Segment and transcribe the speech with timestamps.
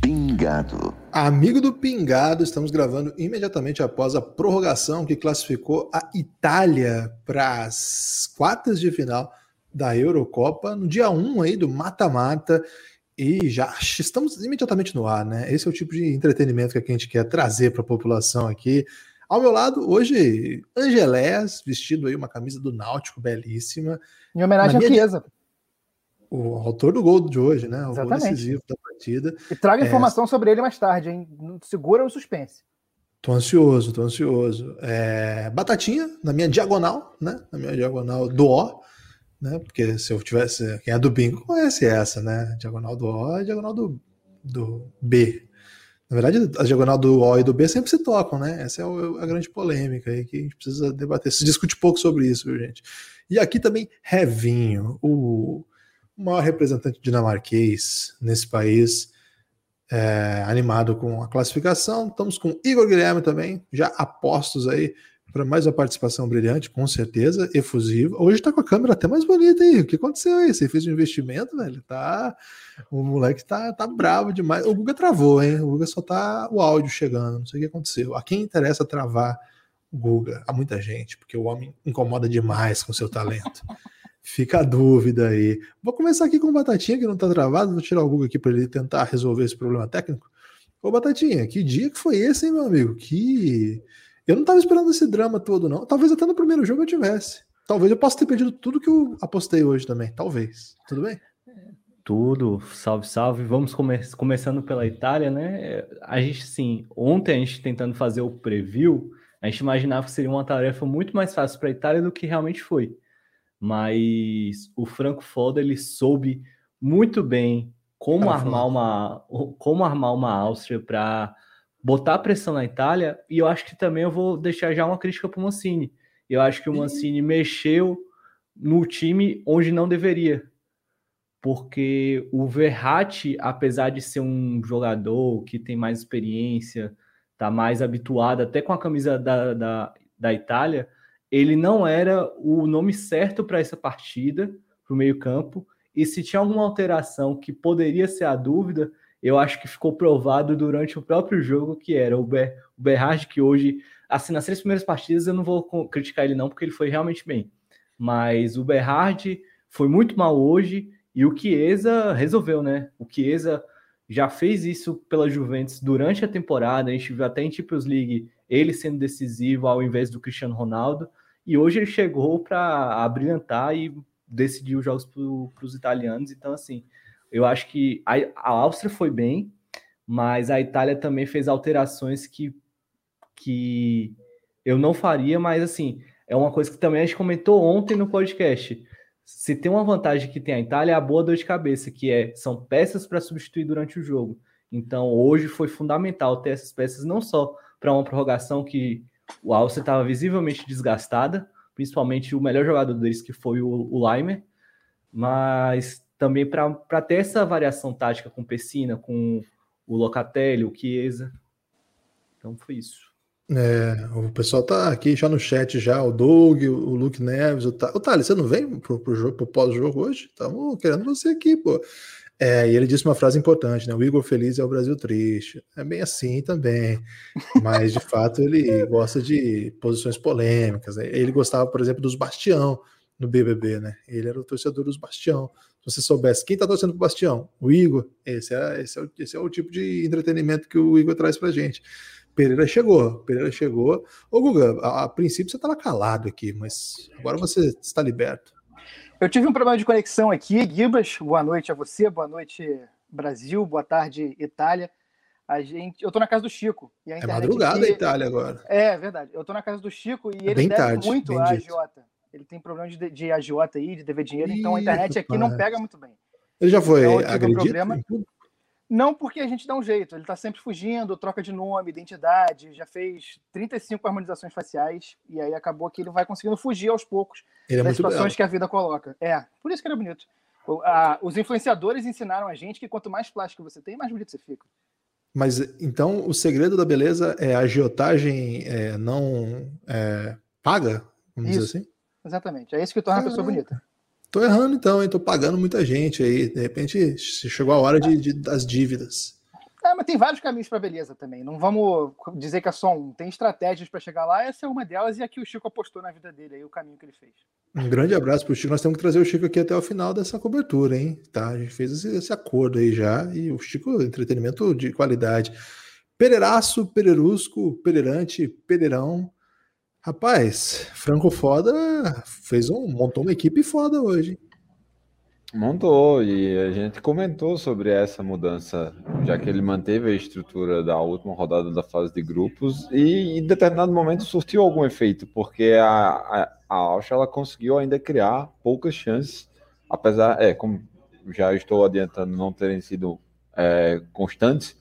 [0.00, 0.94] Pingado.
[1.12, 8.26] Amigo do Pingado, estamos gravando imediatamente após a prorrogação que classificou a Itália para as
[8.38, 9.30] quartas de final
[9.72, 12.64] da Eurocopa, no dia 1 aí do mata-mata.
[13.20, 15.52] E já estamos imediatamente no ar, né?
[15.52, 18.86] Esse é o tipo de entretenimento que a gente quer trazer para a população aqui.
[19.28, 24.00] Ao meu lado, hoje, Angelés, vestido aí uma camisa do Náutico belíssima.
[24.34, 25.22] Em homenagem à Chiesa
[26.30, 27.84] o autor do gol de hoje, né?
[27.88, 28.20] O Exatamente.
[28.20, 29.34] gol decisivo da partida.
[29.50, 29.86] E traga é...
[29.86, 31.28] informação sobre ele mais tarde, hein?
[31.64, 32.62] Segura o suspense.
[33.20, 34.76] Tô ansioso, tô ansioso.
[34.80, 35.50] É...
[35.50, 37.40] Batatinha na minha diagonal, né?
[37.50, 38.80] Na minha diagonal do O,
[39.40, 39.58] né?
[39.58, 40.78] Porque se eu tivesse.
[40.80, 42.56] Quem é do bingo conhece essa, né?
[42.58, 44.00] Diagonal do O e diagonal do,
[44.44, 45.48] do B.
[46.08, 48.62] Na verdade, a diagonal do O e do B sempre se tocam, né?
[48.62, 51.32] Essa é a grande polêmica aí que a gente precisa debater.
[51.32, 52.82] Se discute pouco sobre isso, viu, gente?
[53.30, 55.64] E aqui também, Revinho, o
[56.16, 59.12] maior representante dinamarquês nesse país,
[59.90, 62.08] é, animado com a classificação.
[62.08, 64.94] Estamos com Igor Guilherme também, já apostos aí
[65.32, 68.16] para mais uma participação brilhante, com certeza, efusiva.
[68.20, 69.80] Hoje está com a câmera até mais bonita aí.
[69.80, 70.52] O que aconteceu aí?
[70.52, 71.80] Você fez um investimento, velho?
[71.82, 72.36] Tá.
[72.90, 74.66] O moleque tá, tá bravo demais.
[74.66, 75.60] O Guga travou, hein?
[75.60, 77.38] O Guga só tá o áudio chegando.
[77.38, 78.14] Não sei o que aconteceu.
[78.14, 79.38] A quem interessa travar
[79.92, 80.42] o Guga?
[80.46, 83.62] A muita gente, porque o homem incomoda demais com seu talento.
[84.22, 85.60] Fica a dúvida aí.
[85.82, 87.72] Vou começar aqui com o Batatinha, que não está travado.
[87.72, 90.28] Vou tirar o Google aqui para ele tentar resolver esse problema técnico.
[90.82, 92.94] Ô, Batatinha, que dia que foi esse, hein, meu amigo?
[92.96, 93.82] Que.
[94.30, 95.84] Eu não estava esperando esse drama todo, não.
[95.84, 97.42] Talvez até no primeiro jogo eu tivesse.
[97.66, 100.12] Talvez eu possa ter perdido tudo que eu apostei hoje também.
[100.12, 100.74] Talvez.
[100.88, 101.20] Tudo bem?
[102.04, 103.44] Tudo, salve, salve.
[103.44, 105.84] Vamos come começando pela Itália, né?
[106.02, 110.30] A gente, sim, ontem a gente tentando fazer o preview, a gente imaginava que seria
[110.30, 112.96] uma tarefa muito mais fácil para a Itália do que realmente foi
[113.60, 116.42] mas o Franco Foda ele soube
[116.80, 119.20] muito bem como armar uma
[119.58, 121.36] como armar uma Áustria para
[121.82, 125.28] botar pressão na Itália e eu acho que também eu vou deixar já uma crítica
[125.28, 125.92] para o Mancini.
[126.28, 127.98] Eu acho que o Mancini mexeu
[128.54, 130.48] no time onde não deveria.
[131.40, 136.94] Porque o Verratti, apesar de ser um jogador que tem mais experiência,
[137.38, 140.86] tá mais habituado até com a camisa da, da, da Itália,
[141.30, 144.54] ele não era o nome certo para essa partida,
[144.84, 145.66] para o meio-campo.
[145.96, 148.92] E se tinha alguma alteração que poderia ser a dúvida,
[149.22, 153.40] eu acho que ficou provado durante o próprio jogo, que era o, Ber o que
[153.40, 156.88] hoje, assim, nas três primeiras partidas eu não vou criticar ele não, porque ele foi
[156.88, 157.50] realmente bem.
[157.98, 162.90] Mas o Berhard foi muito mal hoje e o Chiesa resolveu, né?
[162.98, 163.62] O Chiesa
[164.08, 168.28] já fez isso pela Juventus durante a temporada, a gente viu até em Champions League
[168.48, 171.08] ele sendo decisivo ao invés do Cristiano Ronaldo.
[171.46, 173.94] E hoje ele chegou para abrilhantar e
[174.26, 176.32] decidir os jogos para os italianos.
[176.32, 176.84] Então, assim,
[177.30, 179.52] eu acho que a, a, Áustria foi bem,
[180.06, 182.54] mas a Itália também fez alterações que,
[183.36, 184.14] que
[184.64, 188.08] eu não faria, mas assim, é uma coisa que também a gente comentou ontem no
[188.08, 188.82] podcast.
[189.24, 192.10] Se tem uma vantagem que tem a Itália, é a boa dor de cabeça, que
[192.10, 194.38] é são peças para substituir durante o jogo.
[194.72, 199.04] Então, hoje foi fundamental ter essas peças não só para uma prorrogação que
[199.42, 204.44] o Alce estava visivelmente desgastada, principalmente o melhor jogador deles, que foi o, o Limer,
[205.12, 209.42] mas também para ter essa variação tática com o Pessina, com
[209.86, 211.32] o Locatelli, o Chiesa.
[212.38, 213.10] Então foi isso.
[213.50, 217.70] É, o pessoal tá aqui já no chat já, o Doug, o Luke Neves, o,
[217.70, 220.26] o Thales, você não vem pro, pro, jogo, pro pós-jogo hoje?
[220.26, 221.82] Estamos querendo você aqui, pô.
[222.38, 223.94] É, e ele disse uma frase importante, né?
[223.94, 225.64] O Igor feliz é o Brasil triste.
[225.74, 227.00] É bem assim também.
[227.62, 230.96] Mas, de fato, ele gosta de posições polêmicas.
[230.96, 231.06] Né?
[231.06, 232.78] Ele gostava, por exemplo, dos Bastião
[233.20, 233.96] no BBB, né?
[234.08, 235.50] Ele era o torcedor dos Bastião.
[235.80, 239.10] Se você soubesse quem está torcendo pro Bastião, o Igor, esse é, esse, é o,
[239.18, 241.82] esse é o tipo de entretenimento que o Igor traz pra gente.
[242.34, 244.06] Pereira chegou, Pereira chegou.
[244.30, 248.54] Ô, Guga, a, a princípio você estava calado aqui, mas agora você está liberto.
[249.20, 251.18] Eu tive um problema de conexão aqui, Gibas.
[251.20, 252.66] Boa noite a você, boa noite,
[253.06, 254.90] Brasil, boa tarde, Itália.
[255.46, 256.90] A gente, eu tô na casa do Chico.
[257.04, 257.86] E é madrugada aqui...
[257.86, 258.64] a Itália agora.
[258.66, 259.32] É, verdade.
[259.34, 262.06] Eu tô na casa do Chico e é ele deve tarde, muito a agiota.
[262.32, 265.56] Ele tem problema de, de agiota aí, de dever dinheiro, então a internet aqui não
[265.56, 266.10] pega muito bem.
[266.60, 267.62] Ele já foi então, agredido?
[267.62, 268.00] Problema...
[268.90, 272.74] Não porque a gente dá um jeito, ele está sempre fugindo, troca de nome, identidade,
[272.74, 277.44] já fez 35 harmonizações faciais e aí acabou que ele vai conseguindo fugir aos poucos
[277.68, 278.36] ele é das situações belo.
[278.36, 279.16] que a vida coloca.
[279.20, 280.26] É, por isso que ele é bonito.
[280.84, 284.38] a, os influenciadores ensinaram a gente que quanto mais plástico você tem, mais bonito você
[284.38, 284.66] fica.
[285.32, 291.04] Mas então o segredo da beleza é a agiotagem é, não é, paga,
[291.36, 291.60] vamos Isso.
[291.60, 291.90] dizer assim?
[292.24, 292.74] Exatamente.
[292.74, 293.82] É isso que torna a pessoa bonita.
[294.30, 295.08] Tô errando então, hein?
[295.08, 296.48] Tô pagando muita gente aí.
[296.48, 299.40] De repente chegou a hora de, de das dívidas.
[299.84, 301.42] É, mas tem vários caminhos para beleza também.
[301.42, 303.12] Não vamos dizer que é só um.
[303.12, 304.44] Tem estratégias para chegar lá.
[304.44, 306.98] Essa é uma delas e aqui o Chico apostou na vida dele aí o caminho
[306.98, 307.32] que ele fez.
[307.74, 308.70] Um grande abraço pro Chico.
[308.70, 311.20] Nós temos que trazer o Chico aqui até o final dessa cobertura, hein?
[311.32, 315.52] Tá, a gente fez esse, esse acordo aí já e o Chico entretenimento de qualidade.
[316.18, 319.32] Pereiraço, Pererusco, Pereirante, Pereirão.
[320.02, 324.38] Rapaz, Franco Foda fez um montou uma equipe foda hoje.
[325.52, 328.94] Montou, e a gente comentou sobre essa mudança,
[329.26, 333.46] já que ele manteve a estrutura da última rodada da fase de grupos e em
[333.46, 338.94] determinado momento surtiu algum efeito, porque a, a, a Alcha ela conseguiu ainda criar poucas
[338.94, 339.50] chances,
[339.90, 340.80] apesar, é, como
[341.28, 343.20] já estou adiantando, não terem sido
[343.54, 344.80] é, constantes,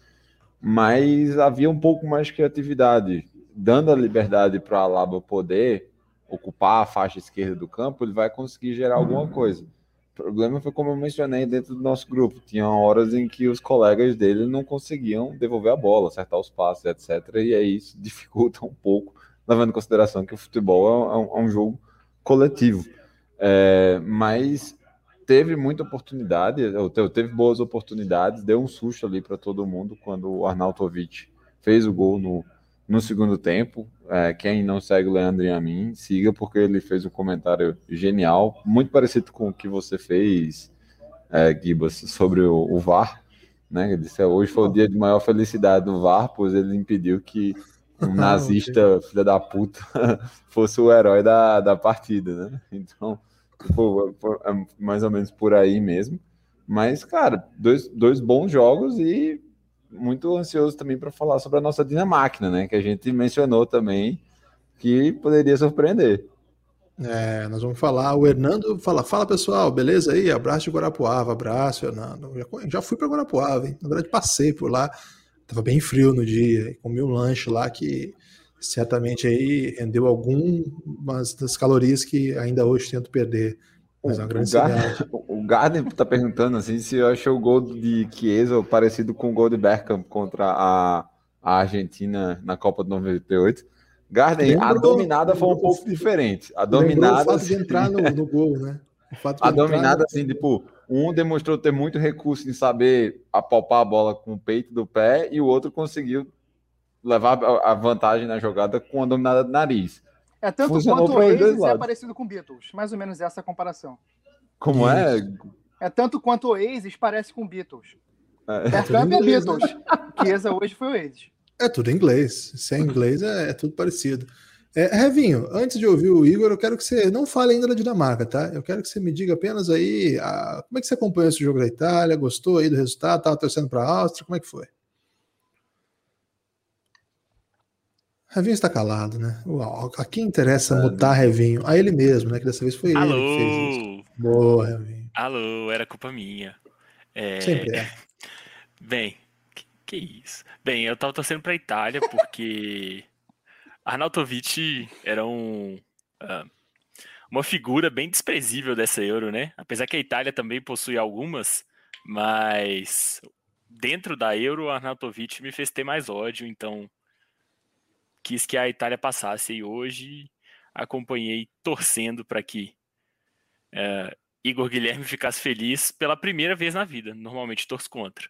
[0.62, 3.29] mas havia um pouco mais de criatividade,
[3.60, 5.92] dando a liberdade para a Alaba poder
[6.30, 9.66] ocupar a faixa esquerda do campo, ele vai conseguir gerar alguma coisa.
[10.14, 12.40] O problema foi como eu mencionei dentro do nosso grupo.
[12.46, 16.86] Tinha horas em que os colegas dele não conseguiam devolver a bola, acertar os passes,
[16.86, 17.36] etc.
[17.36, 19.14] E aí isso dificulta um pouco,
[19.48, 21.80] levando em consideração que o futebol é um, é um jogo
[22.24, 22.86] coletivo.
[23.38, 24.78] É, mas
[25.26, 26.64] teve muita oportunidade,
[27.14, 31.28] teve boas oportunidades, deu um susto ali para todo mundo quando o Arnautovic
[31.62, 32.44] fez o gol no,
[32.90, 33.88] no segundo tempo.
[34.10, 37.78] É, quem não segue o Leandro e a mim, siga, porque ele fez um comentário
[37.88, 40.72] genial, muito parecido com o que você fez,
[41.30, 43.24] é, Gibas, sobre o, o VAR.
[43.70, 43.94] Né?
[43.94, 47.54] Ele disse, hoje foi o dia de maior felicidade do VAR, pois ele impediu que
[48.02, 49.80] um nazista, filha da puta,
[50.50, 52.62] fosse o herói da, da partida, né?
[52.72, 53.20] Então,
[53.64, 54.16] tipo,
[54.46, 56.20] é mais ou menos por aí mesmo.
[56.68, 59.40] Mas, cara, dois, dois bons jogos e
[59.92, 62.68] muito ansioso também para falar sobre a nossa Dinamáquina, né?
[62.68, 64.20] Que a gente mencionou também
[64.78, 66.26] que poderia surpreender.
[67.02, 68.16] É, nós vamos falar.
[68.16, 70.30] O Hernando fala: Fala pessoal, beleza aí?
[70.30, 72.34] Abraço de Guarapuava, abraço, Hernando.
[72.36, 73.78] Já, já fui para Guarapuava, hein?
[73.82, 74.90] Na verdade, passei por lá.
[75.48, 78.14] Tava bem frio no dia, comi um lanche lá que
[78.60, 83.58] certamente aí rendeu algumas das calorias que ainda hoje tento perder.
[84.04, 84.24] Mas é
[85.12, 89.34] o, Garden, está perguntando assim se eu achei o gol de Chiesa parecido com o
[89.34, 91.06] gol de Bergkamp contra a,
[91.42, 93.66] a Argentina na Copa de 98.
[94.12, 96.52] Garden, a dominada foi um pouco diferente.
[96.56, 97.22] A dominada.
[97.22, 98.80] O fato de entrar no, no gol, né?
[99.42, 104.34] a dominada, assim, tipo, um demonstrou ter muito recurso em saber apalpar a bola com
[104.34, 106.28] o peito do pé e o outro conseguiu
[107.04, 110.02] levar a vantagem na jogada com a dominada do nariz.
[110.42, 112.72] É tanto Funcionou quanto o Oasis é parecido com Beatles.
[112.74, 113.98] Mais ou menos essa comparação.
[114.58, 115.20] Como é?
[115.80, 117.98] É tanto quanto o Oasis parece com Beatles.
[118.48, 119.76] É, é tudo é Beatles.
[120.24, 121.30] Chiesa hoje foi o Oasis.
[121.60, 122.54] É tudo em inglês.
[122.56, 124.26] Se é inglês, é, é tudo parecido.
[124.76, 127.74] É, Revinho, antes de ouvir o Igor, eu quero que você não fale ainda da
[127.74, 128.52] Dinamarca, tá?
[128.54, 131.44] Eu quero que você me diga apenas aí a, como é que você acompanhou esse
[131.44, 134.48] jogo da Itália, gostou aí do resultado, estava torcendo para a Áustria, como é que
[134.48, 134.68] foi?
[138.30, 139.44] Revinho está calado, né?
[139.98, 141.66] A quem interessa mutar Revinho?
[141.66, 142.40] A ele mesmo, né?
[142.40, 143.16] Que dessa vez foi Alô?
[143.16, 144.22] ele que fez isso.
[144.22, 145.10] Boa, Revinho.
[145.16, 146.56] Alô, era culpa minha.
[147.16, 147.42] É...
[147.42, 147.92] Sempre é.
[148.80, 149.18] Bem,
[149.56, 150.44] que, que isso?
[150.64, 153.04] Bem, eu tava torcendo pra Itália porque
[153.84, 155.80] Arnautovic era um,
[156.22, 156.50] uh,
[157.32, 159.54] uma figura bem desprezível dessa Euro, né?
[159.58, 161.66] Apesar que a Itália também possui algumas,
[162.06, 163.20] mas
[163.68, 166.90] dentro da Euro, Arnautovic me fez ter mais ódio, então
[168.24, 170.30] quis que a Itália passasse e hoje
[170.74, 172.74] acompanhei torcendo para que
[173.74, 177.14] uh, Igor Guilherme ficasse feliz pela primeira vez na vida.
[177.14, 178.28] Normalmente torço contra.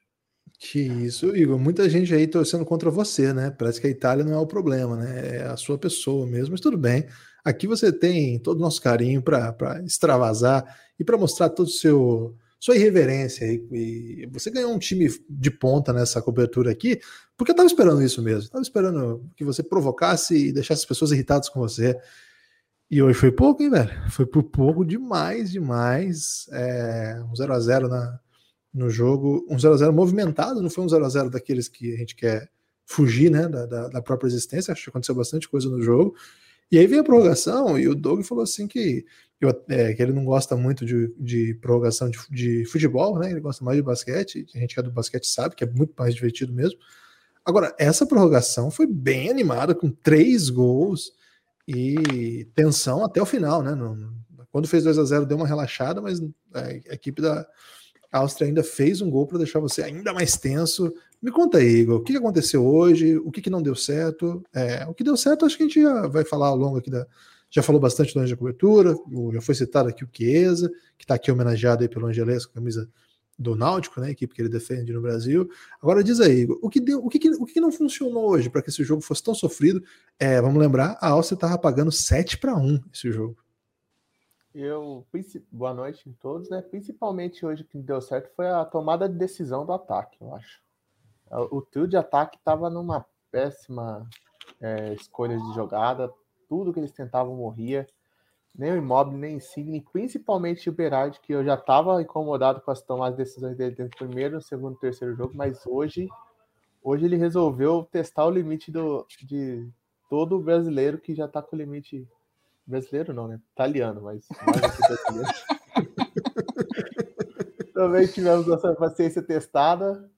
[0.58, 1.60] Que isso, Igor.
[1.60, 3.52] Muita gente aí torcendo contra você, né?
[3.52, 5.38] Parece que a Itália não é o problema, né?
[5.38, 7.08] É a sua pessoa mesmo, mas tudo bem.
[7.44, 12.36] Aqui você tem todo o nosso carinho para extravasar e para mostrar todo o seu
[12.60, 13.46] sua irreverência.
[13.46, 17.00] E, e, você ganhou um time de ponta nessa cobertura aqui,
[17.38, 18.42] porque eu estava esperando isso mesmo.
[18.42, 21.98] Estava esperando que você provocasse e deixasse as pessoas irritadas com você.
[22.92, 24.12] E hoje foi pouco, hein, velho?
[24.12, 26.48] Foi por pouco demais, demais.
[26.52, 28.20] É, um 0x0 na,
[28.74, 32.50] no jogo, um 0x0 movimentado, não foi um 0x0 daqueles que a gente quer
[32.86, 34.72] fugir, né, da, da, da própria existência.
[34.72, 36.16] Acho que aconteceu bastante coisa no jogo.
[36.72, 39.06] E aí veio a prorrogação e o Doug falou assim que,
[39.70, 43.32] é, que ele não gosta muito de, de prorrogação de, de, futebol, né?
[43.32, 44.46] Ele gosta mais de basquete.
[44.54, 46.80] A gente que é do basquete sabe que é muito mais divertido mesmo.
[47.44, 51.12] Agora, essa prorrogação foi bem animada, com três gols
[51.68, 53.74] e tensão até o final, né?
[53.74, 54.14] No,
[54.52, 56.20] Quando fez 2 a 0 deu uma relaxada, mas
[56.54, 57.48] a equipe da
[58.12, 60.94] Áustria ainda fez um gol para deixar você ainda mais tenso.
[61.22, 63.18] Me conta aí, Igor, o que aconteceu hoje?
[63.18, 64.42] O que, não deu certo?
[64.54, 66.90] É, o que deu certo, acho que a gente já vai falar ao longo aqui
[66.90, 67.06] da.
[67.52, 68.96] Já falou bastante do Anjo da Cobertura,
[69.34, 72.56] já foi citado aqui o Chiesa, que está aqui homenageado aí pelo Angeles com a
[72.56, 72.88] camisa
[73.40, 75.50] do Náutico, né, equipe que ele defende no Brasil.
[75.82, 78.70] Agora diz aí, o que, deu, o que, o que não funcionou hoje para que
[78.70, 79.82] esse jogo fosse tão sofrido?
[80.20, 83.38] É, vamos lembrar, a Áustria estava pagando 7 para 1 esse jogo.
[84.54, 85.06] Eu,
[85.52, 86.62] boa noite a todos, né?
[86.62, 90.62] Principalmente hoje que deu certo foi a tomada de decisão do ataque, eu acho.
[91.32, 94.08] O trio de ataque estava numa péssima
[94.60, 96.12] é, escolha de jogada,
[96.48, 97.88] tudo que eles tentavam morria
[98.56, 102.72] nem o Immobile, nem o Insigne, principalmente o Berardi, que eu já estava incomodado com
[102.72, 106.10] as tomadas de decisões dele no primeiro, no segundo e terceiro jogo, mas hoje,
[106.84, 109.68] hoje ele resolveu testar o limite do, de
[110.10, 112.08] todo brasileiro que já está com o limite.
[112.66, 113.40] Brasileiro não, né?
[113.54, 114.28] Italiano, mas
[117.74, 120.12] Também tivemos nossa paciência testada.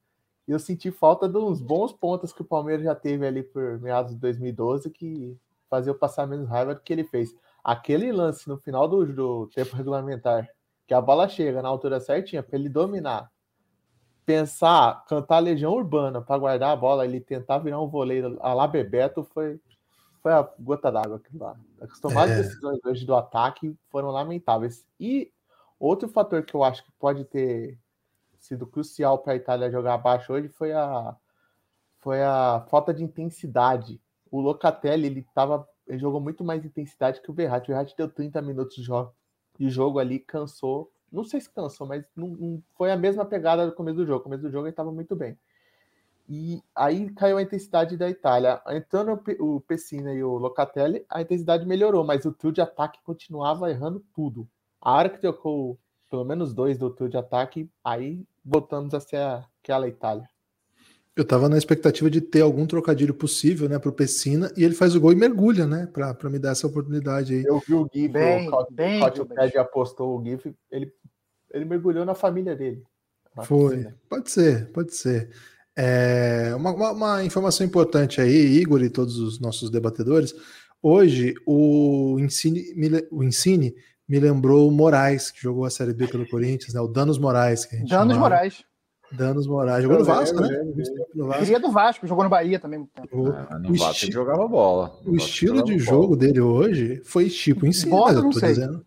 [0.51, 3.79] E eu senti falta de uns bons pontos que o Palmeiras já teve ali por
[3.79, 5.39] meados de 2012 que
[5.70, 9.48] fazia eu passar menos raiva do que ele fez aquele lance no final do, do
[9.48, 10.50] tempo regulamentar,
[10.86, 13.31] que a bola chega na altura certinha para ele dominar,
[14.25, 18.67] pensar, cantar Legião Urbana para guardar a bola, ele tentar virar um voleiro a lá
[18.67, 19.58] Bebeto foi,
[20.22, 21.55] foi a gota d'água aquilo lá.
[21.79, 22.41] As tomadas é.
[22.41, 24.86] decisões hoje do ataque foram lamentáveis.
[25.00, 25.31] E
[25.79, 27.79] outro fator que eu acho que pode ter
[28.41, 31.15] sido crucial para a Itália jogar abaixo hoje foi a,
[32.00, 34.01] foi a falta de intensidade.
[34.29, 37.69] O Locatelli ele estava ele jogou muito mais intensidade que o Verratti.
[37.69, 39.13] O Verratti deu 30 minutos de jogo,
[39.60, 40.91] jogo ali, cansou.
[41.12, 44.19] Não sei se cansou, mas não, não foi a mesma pegada do começo do jogo.
[44.19, 45.38] No começo do jogo ele estava muito bem.
[46.29, 48.62] E aí caiu a intensidade da Itália.
[48.69, 53.69] Entrando o Pessina e o Locatelli, a intensidade melhorou, mas o trio de ataque continuava
[53.69, 54.48] errando tudo.
[54.79, 55.77] A hora que trocou
[56.12, 60.27] pelo menos dois do trio de ataque, aí voltamos a ser aquela Itália.
[61.15, 64.94] Eu tava na expectativa de ter algum trocadilho possível, né, pro Pessina, e ele faz
[64.94, 67.44] o gol e mergulha, né, pra, pra me dar essa oportunidade aí.
[67.44, 70.91] Eu vi o Gui, bem, o bem, o apostou o GIF, ele,
[71.51, 72.84] ele mergulhou na família dele.
[73.44, 73.98] Foi, piscina.
[74.10, 75.30] pode ser, pode ser.
[75.77, 80.34] É, uma, uma, uma, informação importante aí, Igor e todos os nossos debatedores,
[80.82, 82.63] hoje o Insigne,
[83.10, 83.74] o Insigne
[84.12, 87.63] me lembrou o Moraes, que jogou a Série B pelo Corinthians, né, o Danos Moraes.
[87.63, 88.20] Que Danos chamava.
[88.20, 88.63] Moraes.
[89.10, 89.84] Danos Moraes.
[89.84, 90.50] Jogou no Vasco, né?
[91.39, 92.86] Queria do Vasco, jogou no Bahia também.
[92.98, 94.06] Ah, no Vasco esti...
[94.08, 95.00] ele jogava bola.
[95.06, 96.18] O, o estilo de jogo bola.
[96.18, 98.50] dele hoje foi tipo em cima, mas eu tô sei.
[98.50, 98.86] dizendo.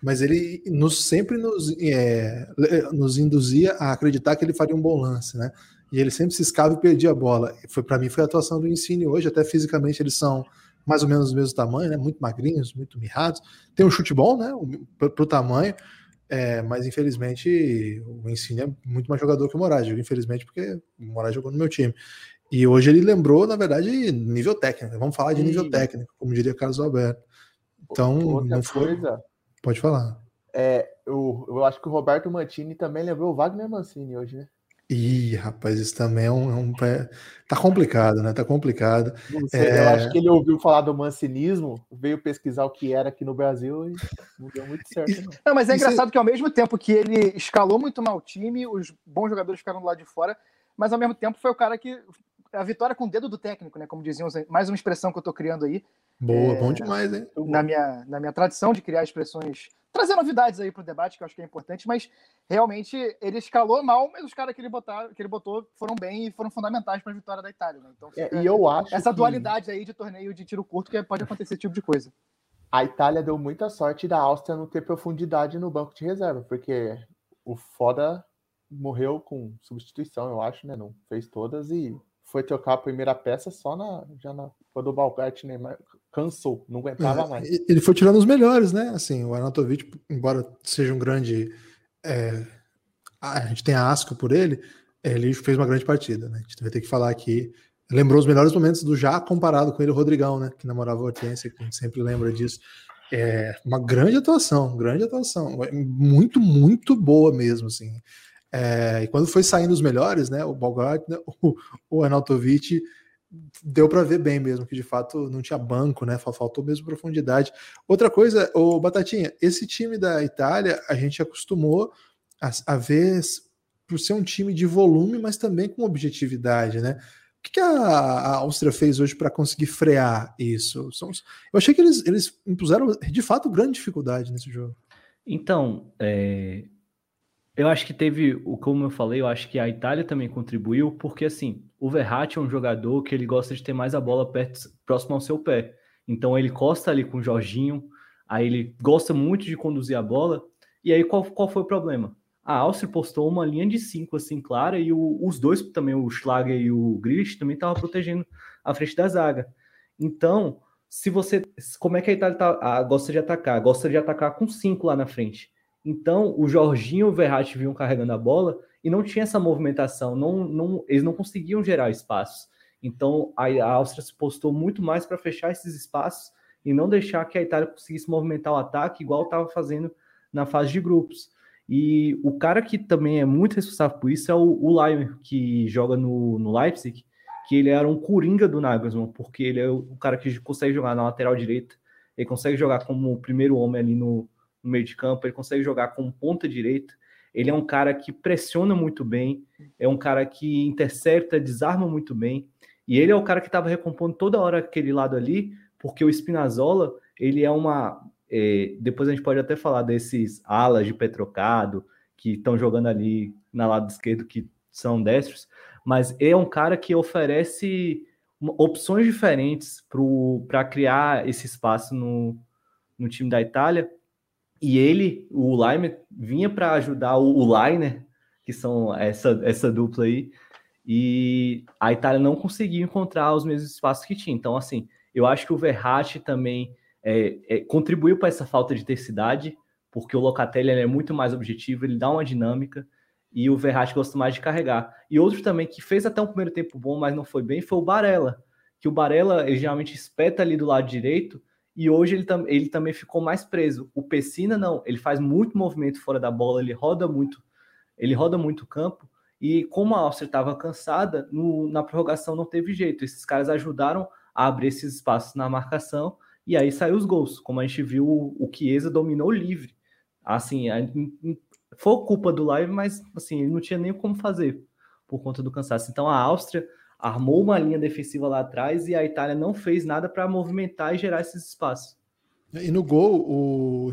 [0.00, 2.48] Mas ele nos, sempre nos, é,
[2.92, 5.50] nos induzia a acreditar que ele faria um bom lance, né?
[5.92, 7.56] E ele sempre se escava e perdia a bola.
[7.68, 10.44] Foi para mim foi a atuação do Insigne hoje, até fisicamente eles são
[10.90, 11.96] mais ou menos do mesmo tamanho, né?
[11.96, 13.40] Muito magrinhos, muito mirrados.
[13.76, 14.52] Tem um chute bom, né?
[14.98, 15.72] Pro, o tamanho.
[16.28, 19.86] É, mas infelizmente o Ensino é muito mais jogador que o Moraes.
[19.86, 21.94] infelizmente porque o Moraes jogou no meu time.
[22.50, 24.98] E hoje ele lembrou, na verdade, nível técnico.
[24.98, 27.22] Vamos falar de nível técnico, como diria Carlos Alberto.
[27.88, 28.96] Então, Outra não foi.
[28.96, 29.22] Coisa,
[29.62, 30.20] Pode falar.
[30.52, 34.48] É, eu, eu acho que o Roberto Mantini também lembrou o Wagner Mancini hoje, né?
[34.92, 36.72] Ih, rapaz, isso também é um, é um.
[37.46, 38.32] Tá complicado, né?
[38.32, 39.12] Tá complicado.
[39.48, 39.84] Sei, é...
[39.84, 43.32] Eu acho que ele ouviu falar do mancinismo, veio pesquisar o que era aqui no
[43.32, 43.94] Brasil e
[44.36, 45.22] não deu muito certo.
[45.22, 48.20] Não, não mas é engraçado que ao mesmo tempo que ele escalou muito mal o
[48.20, 50.36] time, os bons jogadores ficaram do lado de fora,
[50.76, 51.96] mas ao mesmo tempo foi o cara que.
[52.52, 53.86] A vitória com o dedo do técnico, né?
[53.86, 55.84] Como diziam, mais uma expressão que eu tô criando aí.
[56.18, 57.26] Boa, é, bom demais, hein?
[57.36, 61.22] Na minha, na minha tradição de criar expressões trazer novidades aí para o debate, que
[61.22, 62.10] eu acho que é importante, mas
[62.48, 66.26] realmente ele escalou mal, mas os caras que ele, botar, que ele botou foram bem
[66.26, 67.80] e foram fundamentais para a vitória da Itália.
[67.80, 67.90] Né?
[67.96, 69.16] Então, é, e eu acho essa que...
[69.16, 72.12] dualidade aí de torneio de tiro curto que pode acontecer esse tipo de coisa.
[72.70, 76.96] A Itália deu muita sorte da Áustria não ter profundidade no banco de reserva, porque
[77.44, 78.24] o foda
[78.70, 80.76] morreu com substituição, eu acho, né?
[80.76, 82.00] Não fez todas e
[82.30, 85.78] foi trocar a primeira peça só na já na quando o Balcart Neymar
[86.12, 87.50] cansou, não aguentava é, mais.
[87.68, 88.90] Ele foi tirando os melhores, né?
[88.90, 91.52] Assim, o Arnautovic, embora seja um grande.
[92.04, 92.44] É,
[93.20, 94.60] a gente tem asco por ele,
[95.04, 96.38] ele fez uma grande partida, né?
[96.38, 97.52] A gente vai ter que falar aqui.
[97.90, 100.50] Lembrou os melhores momentos do já comparado com ele, o Rodrigão, né?
[100.56, 102.60] Que namorava a Hortência, que a gente sempre lembra disso.
[103.12, 105.58] É uma grande atuação, grande atuação.
[105.72, 108.00] Muito, muito boa mesmo, assim.
[108.52, 110.44] É, e quando foi saindo os melhores, né?
[110.44, 111.54] O Bogart, né, o,
[111.88, 112.82] o Arnautovic
[113.62, 116.18] deu para ver bem mesmo que de fato não tinha banco, né?
[116.18, 117.52] Faltou mesmo profundidade.
[117.86, 121.92] Outra coisa, o Batatinha, esse time da Itália a gente acostumou
[122.42, 123.20] a, a ver
[123.86, 126.98] por ser um time de volume, mas também com objetividade, né?
[127.42, 130.90] que, que a, a Áustria fez hoje para conseguir frear isso?
[131.52, 134.76] Eu achei que eles, eles impuseram, de fato, grande dificuldade nesse jogo.
[135.26, 136.64] Então, é,
[137.56, 141.24] eu acho que teve, como eu falei, eu acho que a Itália também contribuiu, porque
[141.24, 144.60] assim, o Verratti é um jogador que ele gosta de ter mais a bola perto,
[144.86, 145.74] próximo ao seu pé.
[146.06, 147.88] Então ele costa ali com o Jorginho,
[148.28, 150.42] aí ele gosta muito de conduzir a bola.
[150.84, 152.16] E aí qual, qual foi o problema?
[152.42, 156.08] A Áustria postou uma linha de cinco assim clara e o, os dois também, o
[156.08, 158.26] Schlager e o Grish, também estavam protegendo
[158.64, 159.46] a frente da zaga.
[159.98, 161.42] Então, se você,
[161.78, 163.60] como é que a Itália tá, a, gosta de atacar?
[163.60, 165.50] Gosta de atacar com cinco lá na frente.
[165.84, 170.14] Então, o Jorginho e o Verratti vinham carregando a bola e não tinha essa movimentação,
[170.14, 172.48] não, não, eles não conseguiam gerar espaços.
[172.82, 176.32] Então, a, a Áustria se postou muito mais para fechar esses espaços
[176.64, 179.90] e não deixar que a Itália conseguisse movimentar o ataque igual estava fazendo
[180.32, 181.30] na fase de grupos.
[181.68, 185.68] E o cara que também é muito responsável por isso é o, o Leimer, que
[185.68, 187.04] joga no, no Leipzig,
[187.48, 190.94] que ele era um coringa do Nagelsmann, porque ele é o cara que consegue jogar
[190.94, 191.76] na lateral direita,
[192.16, 194.28] ele consegue jogar como o primeiro homem ali no,
[194.62, 196.94] no meio de campo, ele consegue jogar como ponta direita,
[197.32, 199.44] ele é um cara que pressiona muito bem,
[199.78, 202.48] é um cara que intercepta, desarma muito bem,
[202.86, 206.12] e ele é o cara que estava recompondo toda hora aquele lado ali, porque o
[206.12, 208.04] Spinazzola, ele é uma...
[208.28, 211.84] É, depois a gente pode até falar desses alas de Petrocado,
[212.16, 215.48] que estão jogando ali na lado esquerdo, que são destros,
[215.84, 218.06] mas é um cara que oferece
[218.40, 219.84] opções diferentes
[220.46, 222.36] para criar esse espaço no,
[222.98, 223.90] no time da Itália,
[224.60, 227.56] e ele, o Leimer, vinha para ajudar o, o
[228.44, 230.30] que são essa, essa dupla aí,
[230.84, 234.34] e a Itália não conseguiu encontrar os mesmos espaços que tinha.
[234.34, 238.84] Então, assim, eu acho que o Verratti também é, é, contribuiu para essa falta de
[238.84, 239.56] tercidade,
[239.90, 242.86] porque o Locatelli é muito mais objetivo, ele dá uma dinâmica,
[243.32, 244.94] e o Verratti gosta mais de carregar.
[245.10, 247.78] E outro também que fez até um primeiro tempo bom, mas não foi bem, foi
[247.78, 248.42] o Barella,
[248.80, 251.40] que o Barella ele geralmente espeta ali do lado direito,
[251.76, 253.90] e hoje ele, tam ele também ficou mais preso.
[253.94, 257.42] O Pessina não, ele faz muito movimento fora da bola, ele roda muito,
[257.96, 259.08] ele roda muito o campo.
[259.40, 263.04] E como a Áustria estava cansada, no, na prorrogação não teve jeito.
[263.04, 267.40] Esses caras ajudaram a abrir esses espaços na marcação e aí saiu os gols.
[267.40, 269.74] Como a gente viu, o, Chiesa dominou livre.
[270.22, 270.76] Assim, a,
[271.78, 274.62] foi culpa do live, mas assim, ele não tinha nem como fazer
[275.06, 275.90] por conta do cansaço.
[275.90, 276.66] Então a Áustria
[277.00, 280.98] armou uma linha defensiva lá atrás e a Itália não fez nada para movimentar e
[280.98, 281.98] gerar esses espaços.
[282.52, 283.92] E no gol, o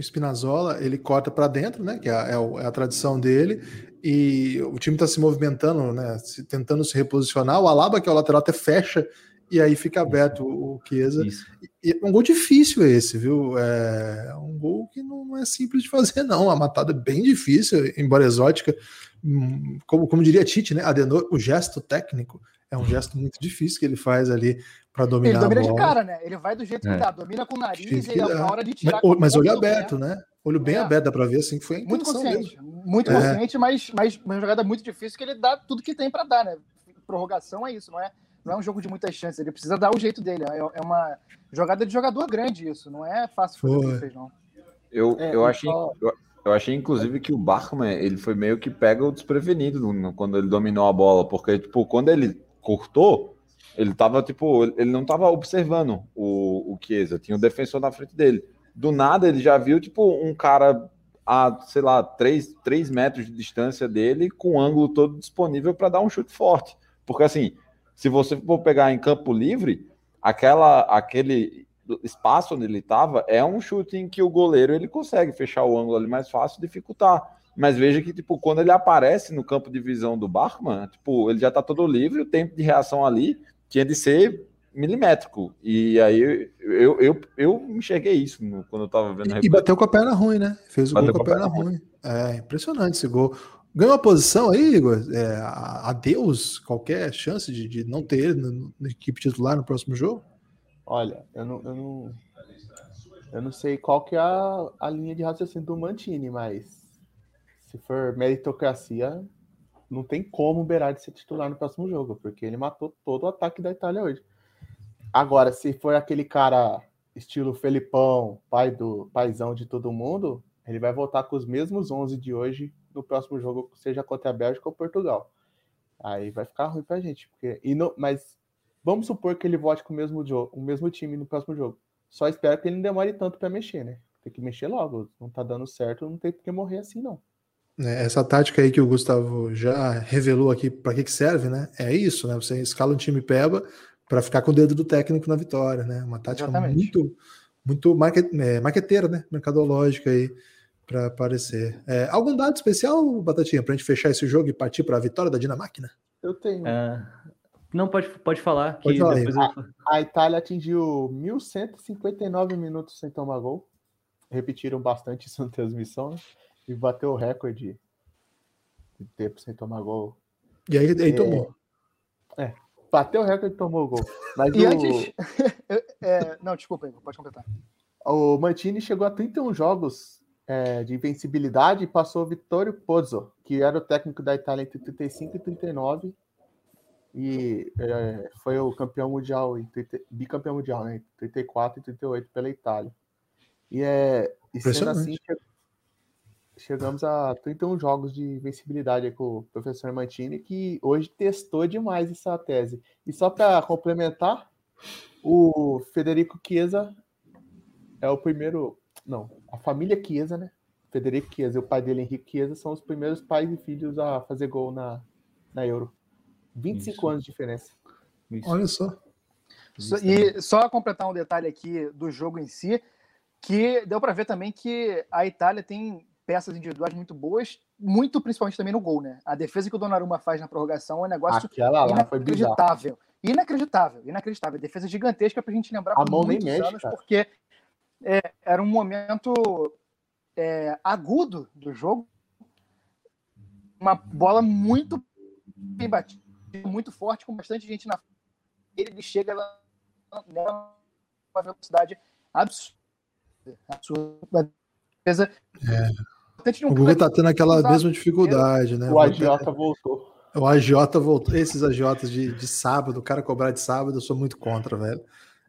[0.00, 1.98] Spinazzola ele corta para dentro, né?
[1.98, 3.62] Que é a, é, é a, tradição dele,
[4.02, 6.18] e o time está se movimentando, né?
[6.18, 7.60] Se, tentando se reposicionar.
[7.60, 9.06] O Alaba, que é o lateral, até fecha
[9.50, 11.26] e aí fica aberto o Chiesa.
[11.82, 13.58] E é um gol difícil esse, viu?
[13.58, 16.48] É um gol que não é simples de fazer, não.
[16.48, 18.74] A matada é bem difícil, embora exótica.
[19.86, 20.82] Como, como diria Tite, né?
[20.82, 25.30] Adenor, o gesto técnico é um gesto muito difícil que ele faz ali para dominar
[25.30, 25.74] ele domina a bola.
[25.74, 26.18] de cara, né?
[26.22, 26.92] Ele vai do jeito é.
[26.92, 29.00] que dá, domina com o nariz e na hora de tirar.
[29.02, 30.22] Mas, mas olho aberto, né?
[30.44, 30.78] Olho bem é.
[30.78, 32.82] aberto, dá para ver assim que foi a Muito consciente, mesmo.
[32.86, 33.14] muito é.
[33.14, 36.44] consciente, mas, mas uma jogada muito difícil que ele dá tudo que tem para dar,
[36.44, 36.56] né?
[37.06, 38.10] Prorrogação é isso, não é?
[38.44, 40.44] Não é um jogo de muitas chances, ele precisa dar o jeito dele.
[40.44, 41.18] É, é uma
[41.52, 44.30] jogada de jogador grande isso, não é fácil fazer o que fez, não.
[44.90, 48.70] Eu, é, eu, achei, eu, eu, achei, inclusive, que o Bachmann, ele foi meio que
[48.70, 49.80] pega o desprevenido
[50.14, 53.36] quando ele dominou a bola, porque, tipo, quando ele cortou,
[53.76, 58.14] ele tava, tipo, ele não tava observando o, o Chiesa, tinha o defensor na frente
[58.14, 58.44] dele.
[58.74, 60.90] Do nada, ele já viu, tipo, um cara
[61.26, 65.88] a, sei lá, 3, 3 metros de distância dele, com o ângulo todo disponível para
[65.88, 66.76] dar um chute forte.
[67.06, 67.52] Porque, assim,
[67.94, 69.86] se você for pegar em campo livre,
[70.20, 71.66] aquela, aquele
[72.02, 75.78] espaço onde ele estava é um chute em que o goleiro ele consegue fechar o
[75.78, 77.22] ângulo ali mais fácil e dificultar.
[77.56, 81.40] Mas veja que, tipo, quando ele aparece no campo de visão do Bachmann, tipo, ele
[81.40, 85.52] já está todo livre, o tempo de reação ali tinha de ser milimétrico.
[85.62, 88.38] E aí eu, eu, eu enxerguei isso
[88.70, 89.36] quando eu estava vendo.
[89.42, 90.56] E, e bateu com a perna ruim, né?
[90.68, 91.76] Fez o bateu gol com a perna, perna ruim.
[91.76, 91.80] ruim.
[92.32, 93.36] É impressionante esse gol.
[93.74, 95.04] Ganhou uma posição aí, Igor?
[95.12, 95.40] É,
[95.84, 100.24] adeus qualquer chance de, de não ter ele na equipe titular no próximo jogo?
[100.92, 102.14] Olha, eu não, eu não,
[103.32, 106.84] eu não sei qual que é a, a linha de raciocínio do Mantini, mas
[107.68, 109.24] se for meritocracia,
[109.88, 113.28] não tem como o Berardi ser titular no próximo jogo, porque ele matou todo o
[113.28, 114.20] ataque da Itália hoje.
[115.12, 116.82] Agora, se for aquele cara
[117.14, 122.16] estilo Felipão, pai do paizão de todo mundo, ele vai voltar com os mesmos 11
[122.16, 125.30] de hoje no próximo jogo, seja contra a Bélgica ou Portugal.
[126.02, 127.28] Aí vai ficar ruim pra gente.
[127.28, 128.39] Porque, e no, mas
[128.84, 131.78] vamos supor que ele vote com o mesmo, jogo, o mesmo time no próximo jogo.
[132.08, 133.98] Só espero que ele não demore tanto para mexer, né?
[134.22, 135.10] Tem que mexer logo.
[135.20, 137.20] Não tá dando certo, não tem por que morrer assim, não.
[137.78, 141.68] né, essa tática aí que o Gustavo já revelou aqui para que, que serve, né?
[141.78, 142.34] É isso, né?
[142.34, 143.62] Você escala um time peba
[144.08, 146.02] para ficar com o dedo do técnico na vitória, né?
[146.02, 146.76] Uma tática Exatamente.
[146.76, 147.16] muito
[147.64, 149.24] muito market, é, marqueteira, né?
[149.30, 150.34] Mercadológica aí
[150.86, 151.80] para aparecer.
[151.86, 155.00] É, algum dado especial, Batatinha, para a gente fechar esse jogo e partir para a
[155.00, 155.88] vitória da Dinamáquina?
[156.20, 156.64] Eu tenho.
[156.64, 157.30] Uh,
[157.72, 158.80] não, pode, pode falar.
[158.80, 159.40] Pode falar eu...
[159.40, 163.68] a, a, Itália atingiu 1.159 minutos sem tomar gol.
[164.30, 166.16] Repetiram bastante isso na transmissão, né?
[166.66, 167.78] E bateu o recorde
[168.98, 170.16] de tempo sem tomar gol.
[170.68, 171.54] E aí, aí é, tomou.
[172.36, 172.54] É,
[172.90, 174.04] bateu o recorde e tomou o gol.
[174.36, 174.68] Mas e o...
[174.68, 175.12] antes.
[176.02, 177.44] é, não, desculpa, pode completar.
[178.04, 183.62] O Mantini chegou a 31 jogos é, de invencibilidade e passou o Vittorio Pozzo, que
[183.62, 186.14] era o técnico da Itália entre 35 e 39
[187.14, 189.56] e é, foi o campeão mundial,
[190.10, 191.02] bicampeão mundial, né?
[191.16, 192.94] 34 e 38 pela Itália.
[193.70, 195.16] E é e sendo assim,
[196.56, 202.36] chegamos a 31 jogos de invencibilidade com o professor Mantini, que hoje testou demais essa
[202.36, 202.82] tese.
[203.06, 204.50] E só para complementar,
[205.22, 206.94] o Federico Chiesa
[208.00, 208.78] é o primeiro.
[209.06, 210.50] Não, a família Chiesa, né?
[210.90, 214.20] Federico Chiesa e o pai dele, Henrique Chiesa, são os primeiros pais e filhos a
[214.20, 215.00] fazer gol na,
[215.54, 215.92] na Euro.
[216.54, 217.08] 25 Isso.
[217.08, 217.72] anos de diferença.
[218.30, 218.48] Isso.
[218.50, 218.96] Olha só.
[220.02, 222.82] E só completar um detalhe aqui do jogo em si,
[223.40, 228.56] que deu para ver também que a Itália tem peças individuais muito boas, muito principalmente
[228.56, 229.18] também no gol, né?
[229.24, 232.98] A defesa que o Donnarumma faz na prorrogação é um negócio inacreditável.
[233.22, 234.58] Inacreditável, inacreditável.
[234.58, 236.94] Defesa gigantesca para a gente lembrar a por mão muitos nem mexe, anos, cara.
[236.94, 237.26] porque
[238.02, 239.34] é, era um momento
[240.36, 242.06] é, agudo do jogo,
[243.78, 245.02] uma bola muito
[245.56, 246.29] bem batida
[246.66, 247.98] muito forte, com bastante gente na
[248.76, 249.34] ele chega
[250.28, 250.76] nela
[251.34, 251.96] uma velocidade
[252.32, 252.78] absurda.
[253.68, 254.52] absurda.
[255.06, 256.64] É.
[256.64, 258.90] O Google está tendo aquela mesma dificuldade, né?
[258.90, 260.14] O agiota voltou.
[260.34, 261.34] O agiota voltou.
[261.34, 265.04] Esses agiotas de, de sábado, o cara cobrar de sábado, eu sou muito contra, velho.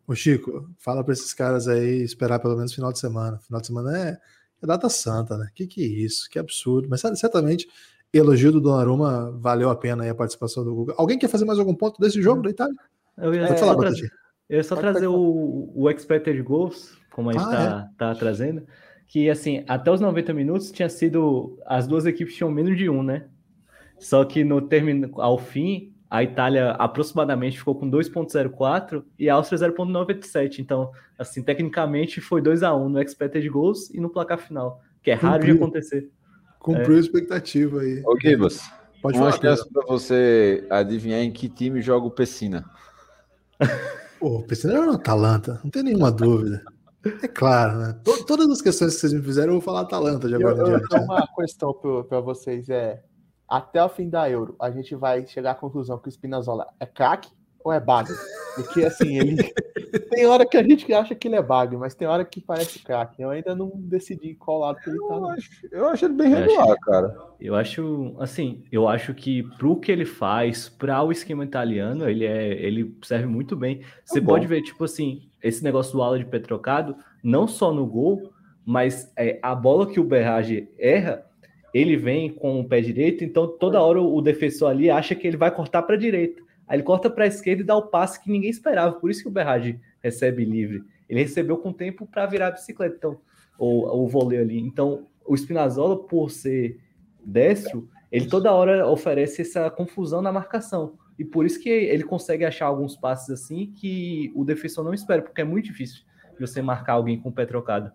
[0.07, 3.39] O Chico, fala para esses caras aí esperar pelo menos final de semana.
[3.39, 4.17] Final de semana é,
[4.61, 5.49] é data santa, né?
[5.55, 6.29] Que que é isso?
[6.29, 6.89] Que absurdo.
[6.89, 7.67] Mas certamente
[8.13, 10.95] elogio do Donnarumma, valeu a pena a participação do Google.
[10.97, 12.75] Alguém quer fazer mais algum ponto desse jogo da Itália?
[13.17, 14.11] Eu ia, falar, só trazer,
[14.49, 17.97] eu ia só Pode trazer o, o expected goals, como a gente está ah, é?
[17.97, 18.65] tá trazendo,
[19.07, 23.03] que assim, até os 90 minutos tinha sido, as duas equipes tinham menos de um,
[23.03, 23.27] né?
[23.99, 29.69] Só que no termino, ao fim, a Itália aproximadamente ficou com 2.04 e a Áustria
[29.69, 30.59] 0.97.
[30.59, 35.11] Então, assim, tecnicamente foi 2 a 1 no expected goals e no placar final, que
[35.11, 36.09] é raro de acontecer.
[36.61, 36.97] Cumpriu é.
[36.97, 38.01] a expectativa aí.
[38.05, 38.61] Ô, Gibas,
[39.01, 42.63] Pode uma chance para você adivinhar em que time joga o Pessina.
[44.19, 46.63] Pô, o Pessina era uma Atalanta, não tem nenhuma dúvida.
[47.03, 47.99] É claro, né?
[48.27, 50.77] Todas as questões que vocês me fizeram, eu vou falar Atalanta de agora eu, em
[50.77, 50.95] diante.
[51.03, 51.73] uma questão
[52.07, 53.01] para vocês é:
[53.47, 56.85] até o fim da Euro, a gente vai chegar à conclusão que o Spinazzola é
[56.85, 57.31] craque
[57.63, 58.09] ou é bug?
[58.55, 59.37] Porque assim, ele
[60.09, 62.79] tem hora que a gente acha que ele é bug, mas tem hora que parece
[62.79, 63.21] craque.
[63.21, 65.13] Eu ainda não decidi qual lado que ele tá.
[65.13, 67.17] Eu acho, eu acho ele bem regular, acho, cara.
[67.39, 72.25] Eu acho, assim, eu acho que pro que ele faz, para o esquema italiano, ele
[72.25, 73.81] é, ele serve muito bem.
[74.05, 77.73] Você é pode ver, tipo assim, esse negócio do ala de pé trocado, não só
[77.73, 78.31] no gol,
[78.65, 81.25] mas é, a bola que o Berrage erra,
[81.73, 85.37] ele vem com o pé direito, então toda hora o defensor ali acha que ele
[85.37, 86.41] vai cortar para direita.
[86.71, 88.95] Aí ele corta para a esquerda e dá o passe que ninguém esperava.
[88.95, 90.81] Por isso que o Berrage recebe livre.
[91.09, 93.19] Ele recebeu com tempo para virar a bicicleta, então,
[93.57, 94.57] ou o vôlei ali.
[94.57, 96.79] Então, o Spinazzola, por ser
[97.25, 100.97] destro, ele toda hora oferece essa confusão na marcação.
[101.19, 105.21] E por isso que ele consegue achar alguns passes assim que o defensor não espera,
[105.21, 106.05] porque é muito difícil
[106.39, 107.91] você marcar alguém com o pé trocado.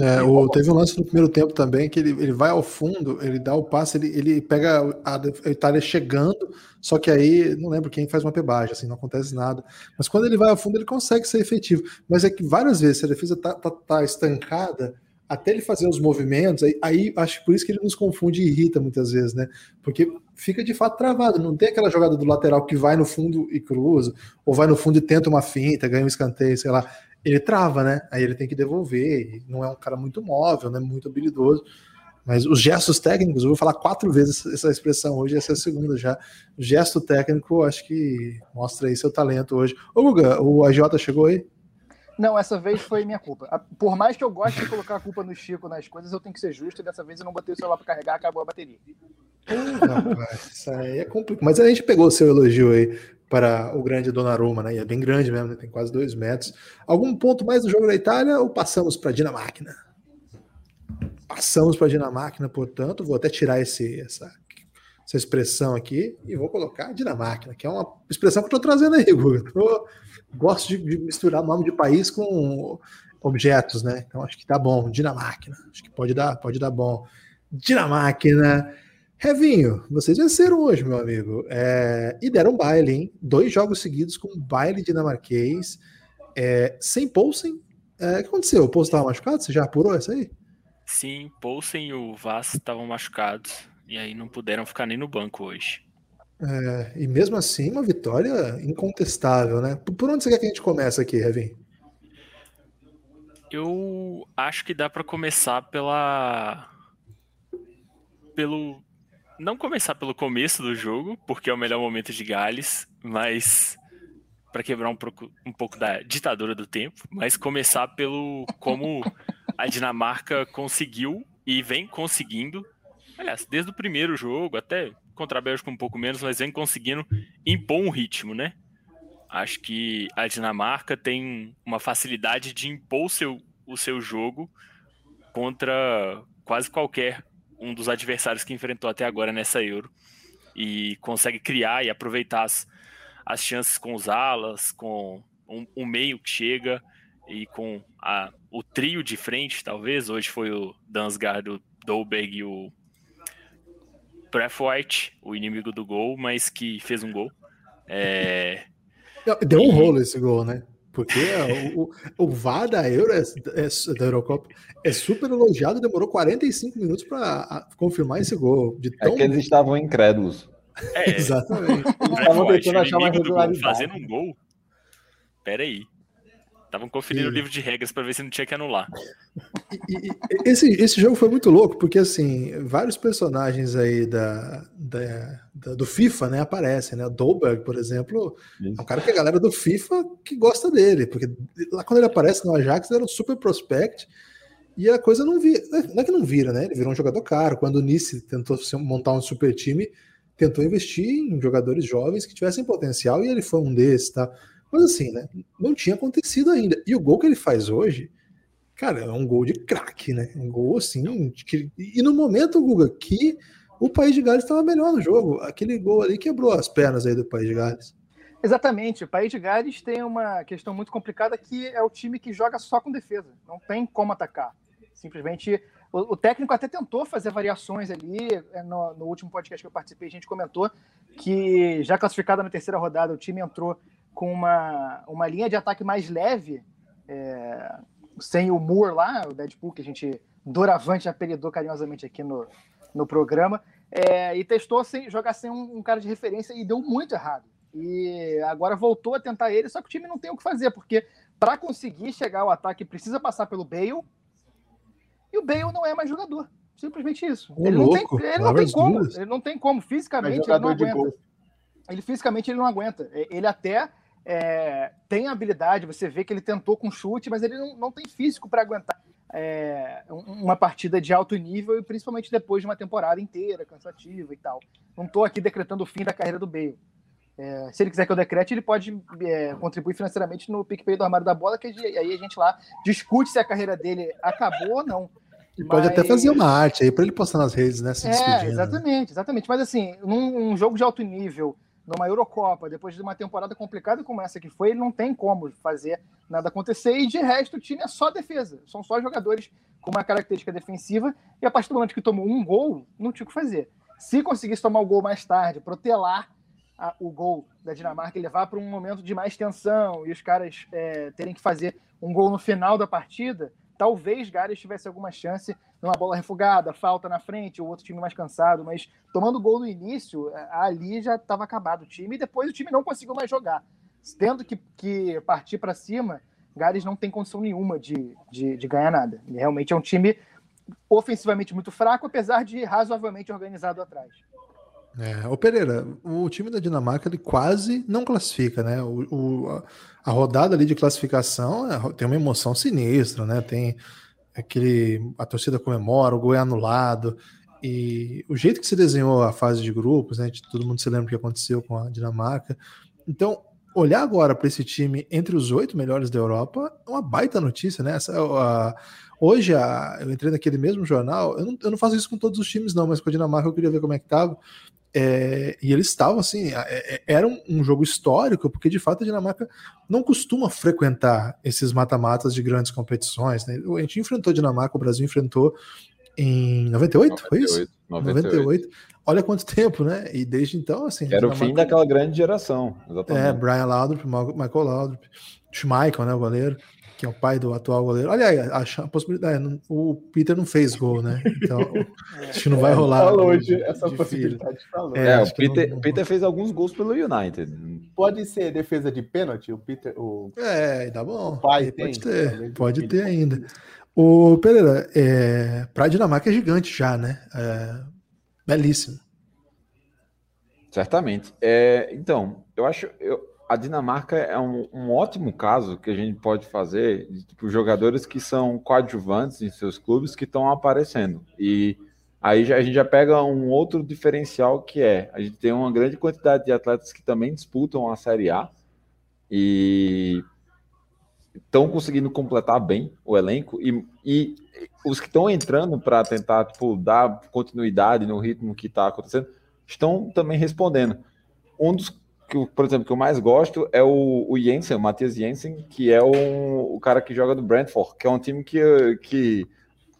[0.00, 3.18] É, o, teve um lance no primeiro tempo também que ele, ele vai ao fundo,
[3.22, 7.70] ele dá o passe, ele, ele pega a, a Itália chegando, só que aí não
[7.70, 9.64] lembro quem faz uma pebagem, assim, não acontece nada.
[9.96, 11.82] Mas quando ele vai ao fundo, ele consegue ser efetivo.
[12.08, 14.94] Mas é que várias vezes, se a defesa tá, tá, tá estancada,
[15.28, 18.42] até ele fazer os movimentos, aí, aí acho que por isso que ele nos confunde
[18.42, 19.46] e irrita muitas vezes, né?
[19.82, 23.46] Porque fica de fato travado, não tem aquela jogada do lateral que vai no fundo
[23.50, 24.14] e cruza,
[24.46, 26.88] ou vai no fundo e tenta uma finta, ganha um escanteio, sei lá
[27.28, 28.00] ele trava, né?
[28.10, 29.42] Aí ele tem que devolver.
[29.48, 30.78] Não é um cara muito móvel, né?
[30.78, 31.64] Muito habilidoso.
[32.24, 35.56] Mas os gestos técnicos, eu vou falar quatro vezes essa expressão hoje, essa é a
[35.56, 36.18] segunda já.
[36.58, 39.74] O gesto técnico, acho que mostra aí seu talento hoje.
[39.94, 41.46] Ô, Guga, o AJ chegou aí?
[42.18, 43.64] Não, essa vez foi minha culpa.
[43.78, 46.34] Por mais que eu goste de colocar a culpa no Chico nas coisas, eu tenho
[46.34, 48.44] que ser justo e dessa vez eu não botei o celular para carregar, acabou a
[48.44, 48.76] bateria.
[49.46, 51.44] Rapaz, isso aí é complicado.
[51.44, 54.74] Mas a gente pegou o seu elogio aí para o grande Donnarumma, né?
[54.74, 55.56] E é bem grande mesmo, né?
[55.56, 56.54] tem quase dois metros.
[56.86, 59.74] Algum ponto mais do jogo da Itália ou passamos para a Dinamáquina?
[61.28, 64.32] passamos para a Dinamarca, portanto, vou até tirar esse, essa,
[65.06, 68.96] essa expressão aqui e vou colocar Dinamarca, que é uma expressão que eu estou trazendo
[68.96, 69.52] aí, Guga.
[69.54, 69.86] Eu
[70.34, 72.80] gosto de, de, misturar nome de país com
[73.20, 74.04] objetos, né?
[74.06, 74.90] Então acho que tá bom.
[74.90, 77.06] Dinamarca, acho que pode dar, pode dar bom.
[77.52, 78.28] Dinamarca.
[79.20, 81.44] Revinho, vocês venceram hoje, meu amigo.
[81.50, 83.12] É, e deram baile, hein?
[83.20, 85.76] Dois jogos seguidos com baile dinamarquês.
[86.36, 87.60] É, sem Poulsen.
[87.98, 88.62] É, o que aconteceu?
[88.62, 89.42] O Poulsen estava machucado?
[89.42, 90.30] Você já apurou essa aí?
[90.86, 93.68] Sim, Poulsen e o Vaz estavam machucados.
[93.88, 95.82] E aí não puderam ficar nem no banco hoje.
[96.40, 99.74] É, e mesmo assim, uma vitória incontestável, né?
[99.74, 101.56] Por onde você quer que a gente comece aqui, Revin?
[103.50, 106.70] Eu acho que dá para começar pela.
[108.36, 108.80] Pelo
[109.38, 113.76] não começar pelo começo do jogo, porque é o melhor momento de Gales, mas
[114.52, 119.02] para quebrar um pouco, um pouco da ditadura do tempo, mas começar pelo como
[119.56, 122.64] a Dinamarca conseguiu e vem conseguindo,
[123.16, 127.06] aliás, desde o primeiro jogo, até contra a Bélgica um pouco menos, mas vem conseguindo
[127.44, 128.54] impor um ritmo, né?
[129.28, 134.50] Acho que a Dinamarca tem uma facilidade de impor o seu, o seu jogo
[135.32, 137.22] contra quase qualquer
[137.58, 139.90] um dos adversários que enfrentou até agora nessa Euro
[140.54, 142.66] e consegue criar e aproveitar as,
[143.24, 146.82] as chances com os alas, com um, um meio que chega
[147.28, 150.08] e com a, o trio de frente, talvez.
[150.08, 152.72] Hoje foi o Dansgaard, o Dolberg e o
[154.60, 157.30] White, o inimigo do gol, mas que fez um gol.
[157.86, 158.64] É...
[159.46, 160.62] Deu um rolo esse gol, né?
[160.92, 161.20] Porque
[161.76, 164.48] o, o, VAR da Euro, é, é, da Eurocopa,
[164.84, 168.76] é super elogiado, demorou 45 minutos para confirmar esse gol.
[168.78, 169.12] De é tão...
[169.12, 170.48] É que eles estavam incrédulos.
[170.94, 171.88] É, Exatamente.
[172.00, 173.60] Eles estavam tentando achar uma regularidade.
[173.60, 174.36] Fazendo um gol.
[175.44, 175.82] Pera aí.
[176.68, 177.30] Estavam conferindo e...
[177.30, 178.86] o livro de regras para ver se não tinha que anular.
[179.88, 180.10] E, e,
[180.44, 185.86] esse, esse jogo foi muito louco, porque assim, vários personagens aí da, da, da do
[185.86, 187.06] FIFA né, aparecem, né?
[187.06, 188.74] O Dolberg, por exemplo, Isso.
[188.78, 191.30] é um cara que a galera do FIFA que gosta dele, porque
[191.72, 194.06] lá quando ele aparece no Ajax, ele era um super prospect.
[194.76, 196.66] E a coisa não vira, não é que não vira, né?
[196.66, 197.56] Ele virou um jogador caro.
[197.56, 199.90] Quando o Nice tentou montar um super time,
[200.36, 204.30] tentou investir em jogadores jovens que tivessem potencial e ele foi um desses, tá?
[204.70, 205.28] Mas assim, né?
[205.58, 206.80] Não tinha acontecido ainda.
[206.86, 208.10] E o gol que ele faz hoje,
[208.74, 210.30] cara, é um gol de craque, né?
[210.36, 211.30] Um gol assim.
[211.30, 211.70] Que...
[211.78, 213.38] E no momento, Guga, que
[213.80, 215.40] o País de Gales estava melhor no jogo.
[215.40, 217.96] Aquele gol ali quebrou as pernas aí do País de Gales.
[218.42, 219.04] Exatamente.
[219.04, 222.58] O País de Gales tem uma questão muito complicada que é o time que joga
[222.58, 223.28] só com defesa.
[223.46, 224.54] Não tem como atacar.
[224.94, 225.62] Simplesmente.
[225.90, 228.28] O, técnico até tentou fazer variações ali.
[228.52, 230.70] É, no, no último podcast que eu participei, a gente comentou
[231.16, 233.80] que, já classificada na terceira rodada, o time entrou
[234.18, 236.60] com uma, uma linha de ataque mais leve,
[237.06, 237.78] é,
[238.18, 242.44] sem o Moore lá, o Deadpool, que a gente doravante apelidou carinhosamente aqui no,
[242.92, 246.80] no programa, é, e testou sem, jogar sem um, um, cara de referência e deu
[246.80, 247.44] muito errado.
[247.72, 250.72] E agora voltou a tentar ele, só que o time não tem o que fazer,
[250.72, 251.06] porque
[251.38, 254.02] para conseguir chegar ao ataque precisa passar pelo Bale,
[255.32, 256.50] e o Bale não é mais jogador.
[256.76, 257.54] Simplesmente isso.
[257.56, 259.00] ele, louco, não tem, ele não tem como.
[259.00, 259.80] Ele não tem como.
[259.80, 261.14] Fisicamente, ele não aguenta.
[261.88, 263.08] Ele fisicamente ele não aguenta.
[263.12, 263.88] Ele até
[264.30, 268.06] é, tem habilidade, você vê que ele tentou com chute, mas ele não, não tem
[268.06, 269.00] físico para aguentar
[269.32, 274.36] é, uma partida de alto nível e principalmente depois de uma temporada inteira cansativa e
[274.36, 274.60] tal.
[274.94, 276.78] Não estou aqui decretando o fim da carreira do Bale.
[277.38, 281.04] É, se ele quiser que eu decrete, ele pode é, contribuir financeiramente no PicPay do
[281.04, 284.84] Armário da Bola, que aí a gente lá discute se a carreira dele acabou ou
[284.84, 285.08] não.
[285.56, 285.68] E Mas...
[285.68, 287.94] pode até fazer uma arte aí para ele postar nas redes, né?
[287.94, 289.48] Se é, exatamente, exatamente.
[289.48, 291.56] Mas assim, num um jogo de alto nível,
[291.88, 295.50] numa Eurocopa, depois de uma temporada complicada como essa que foi, ele não tem como
[295.62, 296.92] fazer nada acontecer.
[296.98, 298.60] E de resto, o time é só defesa.
[298.66, 301.14] São só jogadores com uma característica defensiva.
[301.40, 303.70] E a partir do momento que tomou um gol, não tinha o que fazer.
[303.98, 306.28] Se conseguisse tomar o gol mais tarde, protelar
[306.76, 310.20] a, o gol da Dinamarca e levar para um momento de mais tensão e os
[310.20, 315.12] caras é, terem que fazer um gol no final da partida, talvez Gales tivesse alguma
[315.12, 319.60] chance numa bola refugada, falta na frente, o outro time mais cansado, mas tomando gol
[319.60, 323.14] no início, é, ali já estava acabado o time e depois o time não conseguiu
[323.14, 323.64] mais jogar.
[324.18, 326.20] Tendo que, que partir para cima,
[326.56, 329.22] Gales não tem condição nenhuma de, de, de ganhar nada.
[329.28, 330.18] E realmente é um time
[330.90, 334.10] ofensivamente muito fraco, apesar de razoavelmente organizado atrás.
[334.98, 338.82] É, o Pereira, o time da Dinamarca ele quase não classifica, né?
[338.82, 339.62] O, o
[340.04, 343.40] a, rodada ali de classificação é, tem uma emoção sinistra, né?
[343.40, 343.76] Tem
[344.34, 347.16] aquele a torcida comemora, o gol é anulado
[347.62, 350.30] e o jeito que se desenhou a fase de grupos, né?
[350.50, 352.58] Todo mundo se lembra o que aconteceu com a Dinamarca.
[353.06, 353.40] Então,
[353.76, 357.84] olhar agora para esse time entre os oito melhores da Europa é uma baita notícia,
[357.84, 357.94] né?
[357.94, 358.74] Essa, a,
[359.20, 362.48] Hoje, eu entrei naquele mesmo jornal, eu não, eu não faço isso com todos os
[362.48, 364.38] times, não, mas com a Dinamarca eu queria ver como é que tava.
[364.94, 369.02] É, e eles estavam assim, é, é, era um, um, jogo histórico, porque de fato
[369.02, 369.48] a Dinamarca
[369.88, 373.46] não costuma frequentar esses mata-matas de grandes competições.
[373.46, 373.60] Né?
[373.76, 375.54] A gente enfrentou a Dinamarca, o Brasil enfrentou
[376.16, 377.68] em 98, 98 foi isso?
[377.88, 378.36] 98.
[378.36, 378.68] 98.
[379.06, 380.10] Olha quanto tempo, né?
[380.12, 381.06] E desde então, assim.
[381.06, 381.44] Era Dinamarca...
[381.44, 382.76] o fim daquela grande geração.
[382.90, 383.26] Exatamente.
[383.26, 385.06] É, Brian Laudrup, Michael Laudrup,
[385.50, 386.56] Schmeichel, né, o goleiro
[386.98, 388.10] que é o pai do atual goleiro.
[388.10, 389.60] Olha aí, a, a possibilidade.
[389.68, 391.22] o Peter não fez gol, né?
[391.24, 391.60] Então,
[392.28, 393.04] acho que não vai rolar.
[393.04, 394.58] Tá longe essa possibilidade.
[394.72, 394.98] Tá longe.
[394.98, 395.80] É, é o Peter, não...
[395.80, 397.52] Peter fez alguns gols pelo United.
[397.94, 399.52] Pode ser defesa de pênalti?
[399.52, 399.94] O Peter.
[399.96, 400.32] O...
[400.36, 401.34] É, tá bom.
[401.34, 403.46] O pai pode tem, ter, pode ter ainda.
[403.94, 407.22] O Pereira, é, para a Dinamarca é gigante já, né?
[407.32, 407.80] É,
[408.44, 408.98] belíssimo.
[410.72, 411.32] Certamente.
[411.40, 412.90] É, então, eu acho.
[412.98, 417.48] Eu, a Dinamarca é um, um, ótimo caso que a gente pode fazer de tipo,
[417.48, 421.24] jogadores que são coadjuvantes em seus clubes que estão aparecendo.
[421.38, 421.78] E
[422.20, 425.72] aí já, a gente já pega um outro diferencial que é a gente tem uma
[425.72, 428.50] grande quantidade de atletas que também disputam a Série A
[429.30, 430.22] e
[431.34, 434.34] estão conseguindo completar bem o elenco e, e
[434.84, 439.26] os que estão entrando para tentar tipo, dar continuidade no ritmo que está acontecendo
[439.66, 440.98] estão também respondendo.
[441.58, 441.90] Um dos
[442.28, 445.90] que, por exemplo, que eu mais gosto é o, o Jensen, o Matheus Jensen, que
[445.90, 448.60] é o, o cara que joga do Brentford, que é um time que,
[449.02, 449.46] que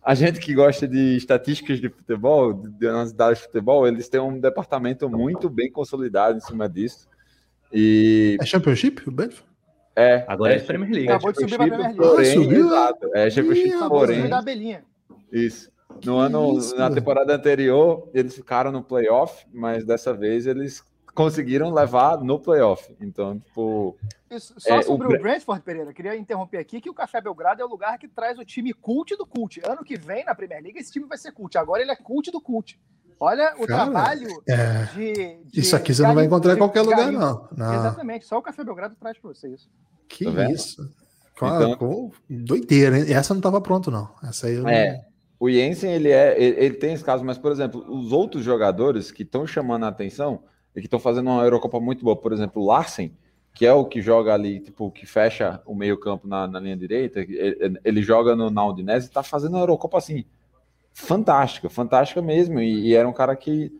[0.02, 4.38] a gente que gosta de estatísticas de futebol, de análise de futebol, eles têm um
[4.38, 7.08] departamento muito bem consolidado em cima disso.
[7.72, 8.36] E...
[8.40, 9.48] É Championship, o Brentford?
[9.96, 10.24] É.
[10.28, 11.08] Agora é, é Premier League.
[11.08, 12.20] Acabou de subir para Premier League.
[12.20, 12.66] Ah, subiu?
[12.66, 13.10] Exato.
[13.14, 14.28] É Championship porém.
[14.28, 14.84] da abelhinha.
[15.32, 15.70] Isso.
[16.04, 20.84] No ano, isso, na temporada anterior, eles ficaram no playoff, mas dessa vez eles
[21.18, 22.94] conseguiram levar no playoff.
[23.00, 23.98] Então, tipo.
[24.30, 25.10] Isso, só é, sobre o...
[25.10, 28.38] o Brentford, Pereira, queria interromper aqui que o Café Belgrado é o lugar que traz
[28.38, 29.60] o time cult do cult.
[29.66, 31.58] Ano que vem, na Premier League, esse time vai ser cult.
[31.58, 32.78] Agora ele é cult do cult.
[33.18, 34.84] Olha o Cara, trabalho é...
[34.94, 37.48] de, de, Isso aqui você não vai encontrar em qualquer lugar, não.
[37.56, 37.74] não.
[37.74, 39.68] Exatamente, só o Café Belgrado traz para você isso.
[40.08, 40.88] Que tá isso.
[41.36, 42.12] Então...
[42.30, 43.12] Doideira, hein?
[43.12, 44.08] Essa não estava pronto, não.
[44.22, 45.04] Essa aí eu é.
[45.40, 49.10] O Jensen, ele, é, ele, ele tem esse caso, mas, por exemplo, os outros jogadores
[49.10, 50.42] que estão chamando a atenção,
[50.78, 52.16] e que estão fazendo uma Eurocopa muito boa.
[52.16, 53.12] Por exemplo, o Larsen,
[53.52, 57.20] que é o que joga ali, tipo, que fecha o meio-campo na, na, linha direita,
[57.20, 58.62] ele, ele joga no, na
[58.94, 60.24] e está fazendo uma Eurocopa assim,
[60.92, 62.60] fantástica, fantástica mesmo.
[62.60, 63.72] E, e, era um cara que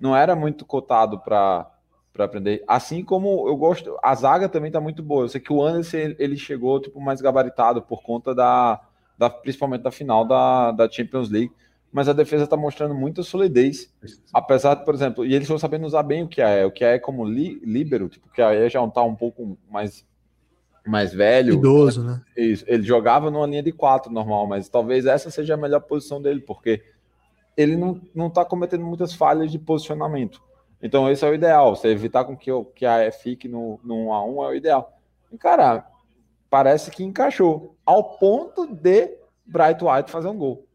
[0.00, 1.70] não era muito cotado para
[2.12, 2.64] para aprender.
[2.66, 5.24] Assim como eu gosto, a zaga também está muito boa.
[5.24, 8.80] Eu sei que o Anderson ele chegou tipo mais gabaritado por conta da,
[9.18, 11.52] da principalmente da final da, da Champions League
[11.96, 13.90] mas a defesa está mostrando muita solidez.
[14.30, 16.84] Apesar de, por exemplo, e eles estão sabendo usar bem o que é, o que
[16.84, 20.04] é como li, líbero, tipo, que aí já está um pouco mais
[20.86, 21.54] mais velho.
[21.54, 22.20] Idoso, né?
[22.36, 22.66] Isso.
[22.68, 26.40] Ele jogava numa linha de quatro normal, mas talvez essa seja a melhor posição dele,
[26.40, 26.82] porque
[27.56, 30.42] ele não, não tá cometendo muitas falhas de posicionamento.
[30.82, 31.74] Então, esse é o ideal.
[31.74, 34.54] Você evitar com que, que a E fique no, no 1 a 1 é o
[34.54, 34.92] ideal.
[35.32, 35.86] E, cara,
[36.50, 37.74] parece que encaixou.
[37.86, 40.65] Ao ponto de Bright White fazer um gol.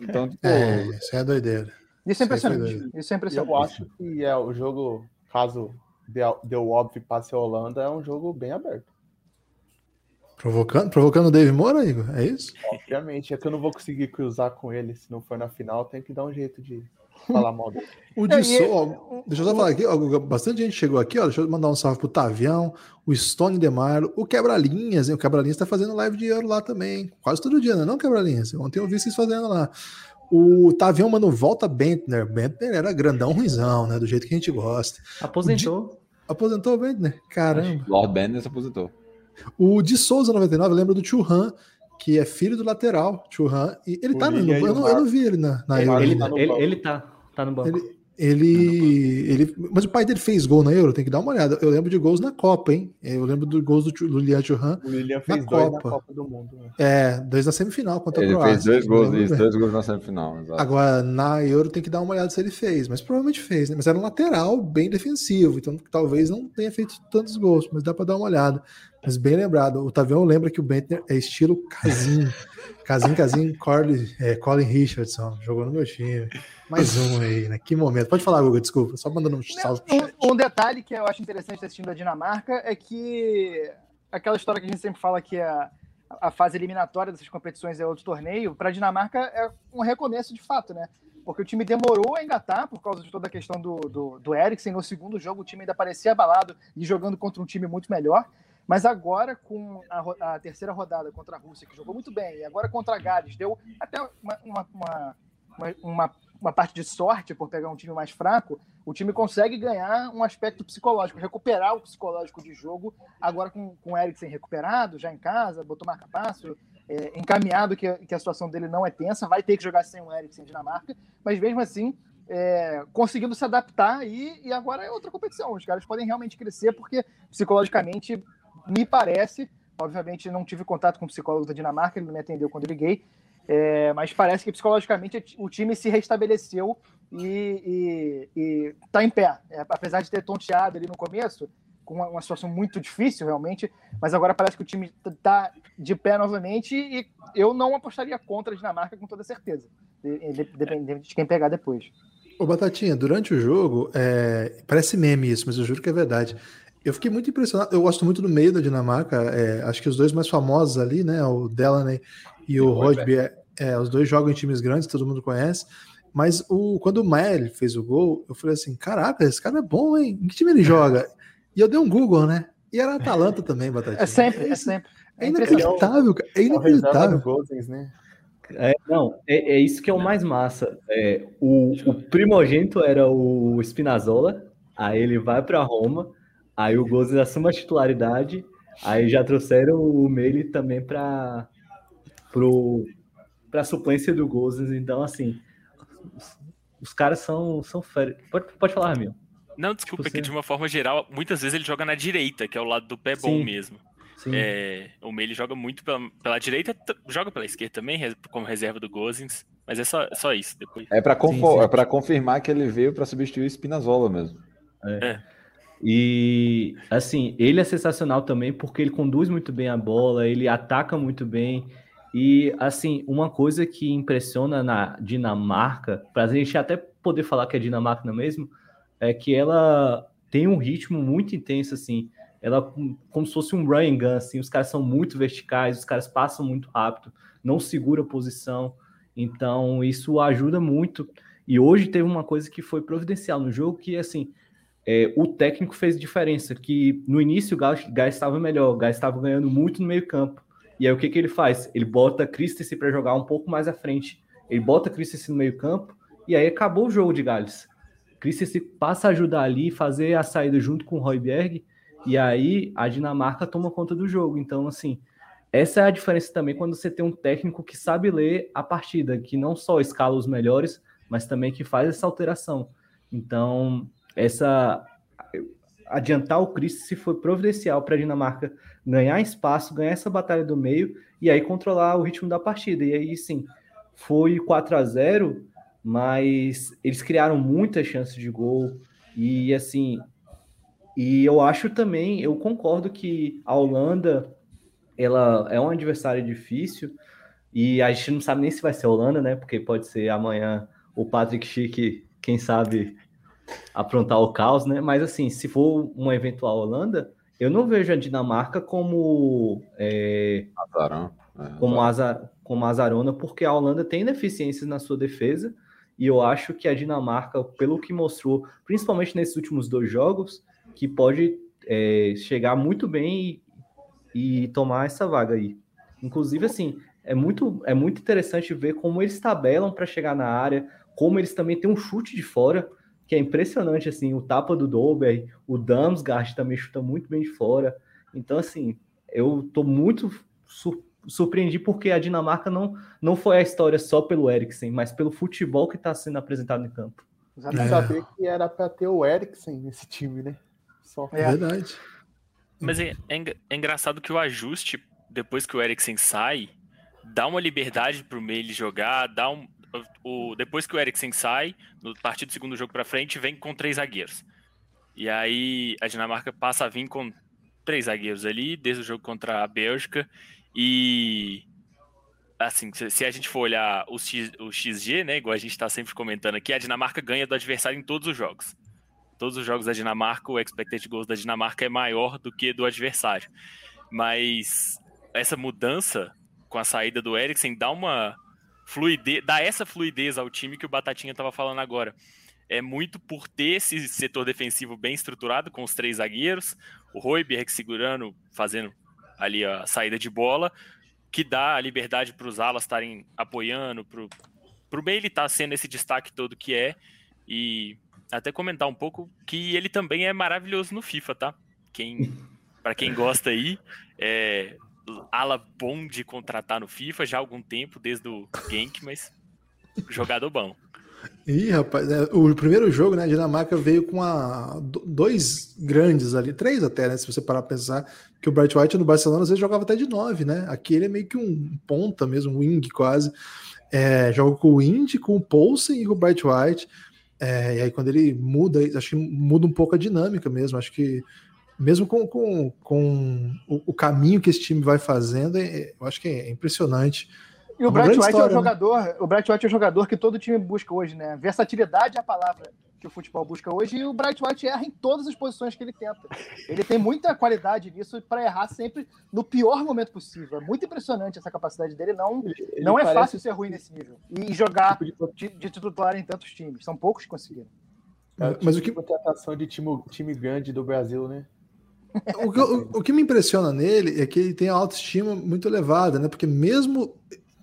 [0.00, 1.72] Então, tipo, é, isso é doideira.
[2.06, 2.90] Isso é impressionante.
[2.94, 3.50] Isso é impressionante.
[3.50, 5.74] Eu acho que é o jogo, caso
[6.44, 8.94] deu óbvio passe a Holanda, é um jogo bem aberto.
[10.36, 12.14] Provocando, provocando o Dave Moura, Igor?
[12.16, 12.52] É isso?
[12.70, 15.84] Obviamente, é que eu não vou conseguir cruzar com ele se não for na final,
[15.86, 16.84] tem que dar um jeito de
[17.32, 17.86] falar mal dele.
[18.16, 21.40] O de so, deixa eu só falar aqui, ó, bastante gente chegou aqui, ó, deixa
[21.40, 22.72] eu mandar um salve pro Tavião,
[23.06, 27.40] o Stone Demaro, o Quebra-Linhas, o Quebra-Linhas tá fazendo live de euro lá também, quase
[27.42, 27.84] todo dia, né?
[27.84, 28.54] Não, Quebra-Linhas?
[28.54, 29.70] Ontem eu vi vocês fazendo lá.
[30.30, 32.26] O Tavião mandou volta Bentner.
[32.26, 33.98] Bentner era grandão ruizão, né?
[33.98, 35.00] Do jeito que a gente gosta.
[35.20, 36.00] Aposentou.
[36.26, 37.20] Aposentou o Bentner?
[37.30, 37.84] Caramba.
[37.86, 38.90] Lord Bentner se aposentou.
[39.58, 41.52] O de Souza 99 lembra do Churran,
[41.98, 43.76] que é filho do lateral, Churran.
[43.86, 44.38] E ele o tá no.
[44.38, 47.15] Eu não, eu não vi ele na, na ele, ele, tá ele, ele, tá.
[47.36, 47.68] Tá no banco.
[47.68, 51.32] Ele, ele, ele, mas o pai dele fez gol na Euro, tem que dar uma
[51.32, 51.58] olhada.
[51.60, 52.94] Eu lembro de gols na Copa, hein?
[53.02, 54.80] Eu lembro dos gols do, do Lilian Churran.
[54.82, 55.88] O Lilian fez na dois Copa.
[55.88, 56.56] na Copa do Mundo.
[56.56, 56.70] Né?
[56.78, 58.54] É, dois na semifinal contra ele a Croácia.
[58.54, 60.40] Ele fez dois gols, isso, dois gols na semifinal.
[60.40, 60.62] Exato.
[60.62, 63.76] Agora, na Euro tem que dar uma olhada se ele fez, mas provavelmente fez, né?
[63.76, 67.92] Mas era um lateral bem defensivo, então talvez não tenha feito tantos gols, mas dá
[67.92, 68.62] para dar uma olhada.
[69.04, 72.26] Mas bem lembrado, o Tavião lembra que o Bentner é estilo Casim.
[72.84, 76.28] Casim, Casim, Colin, é, Colin Richardson, jogou no meu time.
[76.68, 77.58] Mais um aí, né?
[77.58, 78.08] Que momento.
[78.08, 80.14] Pode falar, Guga, desculpa, só mandando um salve pro chat.
[80.22, 83.70] Um, um detalhe que eu acho interessante assistindo a Dinamarca é que
[84.10, 85.70] aquela história que a gente sempre fala que a,
[86.20, 90.42] a fase eliminatória dessas competições é outro torneio, para a Dinamarca é um recomeço de
[90.42, 90.88] fato, né?
[91.24, 94.34] Porque o time demorou a engatar por causa de toda a questão do, do, do
[94.34, 94.72] Eriksen.
[94.72, 98.24] No segundo jogo, o time ainda parecia abalado e jogando contra um time muito melhor.
[98.66, 102.44] Mas agora, com a, a, terceira rodada contra a Rússia, que jogou muito bem, e
[102.44, 105.16] agora contra a Gales, deu até uma, uma, uma,
[105.82, 110.10] uma, uma parte de sorte por pegar um time mais fraco, o time consegue ganhar
[110.10, 115.12] um aspecto psicológico, recuperar o psicológico de jogo, agora com, com o Eriksen recuperado, já
[115.12, 116.56] em casa, botou marca-passo,
[116.88, 120.00] é, encaminhado que, que a situação dele não é tensa, vai ter que jogar sem
[120.00, 121.96] o Eriksen Dinamarca, mas mesmo assim
[122.28, 125.52] é, conseguindo se adaptar e, e agora é outra competição.
[125.52, 128.22] Os caras podem realmente crescer porque psicologicamente
[128.66, 129.48] me parece,
[129.80, 133.04] obviamente não tive contato com o psicólogo da Dinamarca, ele não me atendeu quando liguei,
[133.48, 136.76] é, mas parece que psicologicamente o time se restabeleceu
[137.12, 138.28] e,
[138.84, 139.38] está em pé.
[139.50, 141.48] É, apesar de ter tonteado ali no começo,
[141.84, 143.70] com uma, uma, situação muito difícil realmente,
[144.02, 148.52] mas agora parece que o time está de pé novamente e eu não apostaria contra
[148.52, 149.68] a Dinamarca com toda certeza,
[150.02, 151.84] dependendo de quem pegar depois.
[152.38, 156.36] Ô Batatinha, durante o jogo, é, parece meme isso, mas eu juro que é verdade.
[156.86, 157.74] Eu fiquei muito impressionado.
[157.74, 159.16] Eu gosto muito do meio da Dinamarca.
[159.16, 161.20] É, acho que os dois mais famosos ali, né?
[161.24, 162.00] O Delaney
[162.46, 165.66] e o Rodby, é, é, os dois jogam em times grandes, todo mundo conhece.
[166.14, 169.62] Mas o, quando o Mael fez o gol, eu falei assim: caraca, esse cara é
[169.62, 170.16] bom, hein?
[170.22, 171.08] Em que time ele joga?
[171.56, 172.46] E eu dei um Google, né?
[172.72, 174.00] E era Atalanta também, Batatinha.
[174.00, 174.88] É sempre, é sempre.
[175.18, 176.30] É, inacreditável, cara.
[176.36, 177.20] É inacreditável.
[177.66, 177.92] né?
[178.50, 180.78] É, não, é, é, isso que é o mais massa.
[180.88, 186.14] É, o, o primogênito era o Spinazzola, aí ele vai para Roma,
[186.56, 188.44] Aí o Gozes assume a titularidade,
[188.82, 191.48] aí já trouxeram o Meili também para
[193.50, 195.40] para suplência do Gozes, então assim,
[196.14, 196.38] os,
[196.82, 198.16] os, caras são são férias.
[198.30, 199.14] Pode, pode falar, Ramil.
[199.56, 202.46] Não, desculpa, tipo, é que de uma forma geral, muitas vezes ele joga na direita,
[202.46, 203.78] que é o lado do pé bom mesmo.
[204.32, 206.74] É, o Meili joga muito pela, pela direita,
[207.08, 208.00] joga pela esquerda também,
[208.30, 210.86] como reserva do Gozens, mas é só, só isso depois.
[210.90, 211.12] É para
[211.82, 214.38] é confirmar que ele veio para substituir o Spinazzola mesmo.
[214.84, 215.06] É.
[215.06, 215.35] é.
[215.82, 220.96] E assim, ele é sensacional também porque ele conduz muito bem a bola, ele ataca
[220.96, 221.66] muito bem.
[222.14, 227.56] E assim, uma coisa que impressiona na Dinamarca, para a gente até poder falar que
[227.56, 228.50] é Dinamarca é mesmo,
[228.98, 232.10] é que ela tem um ritmo muito intenso assim.
[232.40, 232.74] Ela
[233.10, 236.08] como se fosse um run and gun, assim, os caras são muito verticais, os caras
[236.08, 237.12] passam muito rápido,
[237.42, 238.74] não segura posição.
[239.16, 241.08] Então, isso ajuda muito.
[241.46, 244.32] E hoje teve uma coisa que foi providencial no jogo que assim,
[244.86, 249.20] é, o técnico fez diferença, que no início o Gás estava melhor, o Gás estava
[249.20, 250.40] ganhando muito no meio campo.
[250.78, 251.68] E aí o que, que ele faz?
[251.74, 254.22] Ele bota Christensen para jogar um pouco mais à frente.
[254.48, 255.96] Ele bota Christensen no meio campo
[256.28, 257.68] e aí acabou o jogo de Gales.
[258.20, 261.64] Christensen passa a ajudar ali, fazer a saída junto com o Royberg
[262.06, 264.38] e aí a Dinamarca toma conta do jogo.
[264.38, 265.00] Então, assim,
[265.52, 269.18] essa é a diferença também quando você tem um técnico que sabe ler a partida,
[269.18, 272.68] que não só escala os melhores, mas também que faz essa alteração.
[273.10, 274.84] Então, essa
[275.86, 278.52] adiantar o Cristo se foi providencial para a Dinamarca
[278.84, 282.84] ganhar espaço, ganhar essa batalha do meio e aí controlar o ritmo da partida.
[282.84, 283.44] E aí sim,
[283.94, 285.46] foi 4 a 0,
[285.84, 288.80] mas eles criaram muitas chances de gol
[289.16, 289.98] e assim,
[290.96, 294.34] e eu acho também, eu concordo que a Holanda
[294.98, 296.94] ela é um adversário difícil
[297.52, 299.36] e a gente não sabe nem se vai ser a Holanda, né?
[299.36, 302.96] Porque pode ser amanhã o Patrick Schick, quem sabe
[303.74, 304.80] aprontar o caos, né?
[304.80, 311.10] Mas assim, se for uma eventual Holanda, eu não vejo a Dinamarca como é, Azarão,
[311.38, 315.54] é, como, azar, como azarona, porque a Holanda tem deficiências na sua defesa
[315.98, 320.44] e eu acho que a Dinamarca, pelo que mostrou, principalmente nesses últimos dois jogos,
[320.74, 323.42] que pode é, chegar muito bem
[324.14, 325.56] e, e tomar essa vaga aí.
[326.02, 330.68] Inclusive, assim, é muito, é muito interessante ver como eles tabelam para chegar na área,
[330.94, 332.68] como eles também têm um chute de fora
[333.06, 337.28] que é impressionante, assim, o tapa do Dolberg, o Damsgaard também chuta muito bem de
[337.28, 337.76] fora.
[338.14, 338.76] Então, assim,
[339.12, 340.10] eu tô muito
[340.46, 345.12] sur surpreendido porque a Dinamarca não, não foi a história só pelo Eriksen, mas pelo
[345.12, 347.06] futebol que está sendo apresentado em campo.
[347.38, 347.68] Já não é.
[347.68, 350.36] sabia que era para ter o Eriksen nesse time, né?
[350.82, 351.08] Só.
[351.12, 351.76] É verdade.
[352.58, 356.48] Mas é, é, é engraçado que o ajuste, depois que o Eriksen sai,
[357.04, 359.46] dá uma liberdade para o Meili jogar, dá um,
[360.02, 363.54] o, depois que o Eriksen sai, no partido do segundo jogo para frente, vem com
[363.54, 364.24] três zagueiros.
[364.94, 367.12] E aí a Dinamarca passa a vir com
[367.64, 370.08] três zagueiros ali, desde o jogo contra a Bélgica.
[370.54, 371.44] E
[372.38, 375.68] assim, se a gente for olhar o, X, o XG, né, igual a gente está
[375.68, 378.56] sempre comentando aqui, a Dinamarca ganha do adversário em todos os jogos.
[379.18, 382.66] Todos os jogos da Dinamarca, o expected goals da Dinamarca é maior do que do
[382.66, 383.30] adversário.
[383.90, 384.78] Mas
[385.14, 386.14] essa mudança
[386.48, 388.14] com a saída do Eriksen dá uma
[388.66, 391.94] fluidez, dá essa fluidez ao time que o Batatinha estava falando agora.
[392.48, 396.56] é muito por ter esse setor defensivo bem estruturado, com os três zagueiros,
[396.92, 398.72] o Royberg segurando, fazendo
[399.18, 400.52] ali a saída de bola,
[401.10, 404.02] que dá a liberdade para os alas estarem apoiando, para
[404.78, 406.76] o Bailey estar tá sendo esse destaque todo que é,
[407.26, 407.76] e
[408.12, 411.34] até comentar um pouco que ele também é maravilhoso no FIFA, tá?
[411.72, 412.12] Quem,
[412.62, 413.58] para quem gosta aí,
[413.98, 414.56] é
[415.10, 419.12] ala bom de contratar no FIFA já há algum tempo, desde o Genk, mas
[419.88, 420.54] jogador bom.
[421.26, 426.32] Ih, rapaz, é, o primeiro jogo, né, a Dinamarca veio com a, dois grandes ali,
[426.32, 427.86] três até, né, se você parar pra pensar,
[428.20, 430.86] que o Bright White no Barcelona às vezes jogava até de nove, né, aqui ele
[430.86, 433.12] é meio que um ponta mesmo, um wing quase,
[433.72, 436.68] é, joga com o Indy, com o Poulsen e com o Bright White,
[437.20, 440.72] é, e aí quando ele muda, acho que muda um pouco a dinâmica mesmo, acho
[440.72, 441.02] que
[441.58, 446.00] mesmo com, com, com o, o caminho que esse time vai fazendo, é, eu acho
[446.00, 447.08] que é impressionante,
[447.58, 448.34] e o Bright White história, é o né?
[448.34, 448.94] jogador, né?
[449.00, 451.16] o Bright White é o jogador que todo time busca hoje, né?
[451.16, 454.70] Versatilidade é a palavra que o futebol busca hoje e o Bright White erra em
[454.70, 456.00] todas as posições que ele tenta.
[456.48, 460.38] Ele tem muita qualidade nisso para errar sempre no pior momento possível.
[460.38, 461.94] É muito impressionante essa capacidade dele.
[461.94, 463.00] Não, ele, não é parece...
[463.00, 466.62] fácil ser ruim nesse nível e jogar tipo de, de titular em tantos times.
[466.62, 467.48] São poucos que conseguiram.
[468.18, 471.26] É, tipo mas o que contratação de time, time grande do Brasil, né?
[472.24, 475.48] O que, o, o que me impressiona nele é que ele tem a autoestima muito
[475.48, 476.08] elevada, né?
[476.08, 476.94] Porque mesmo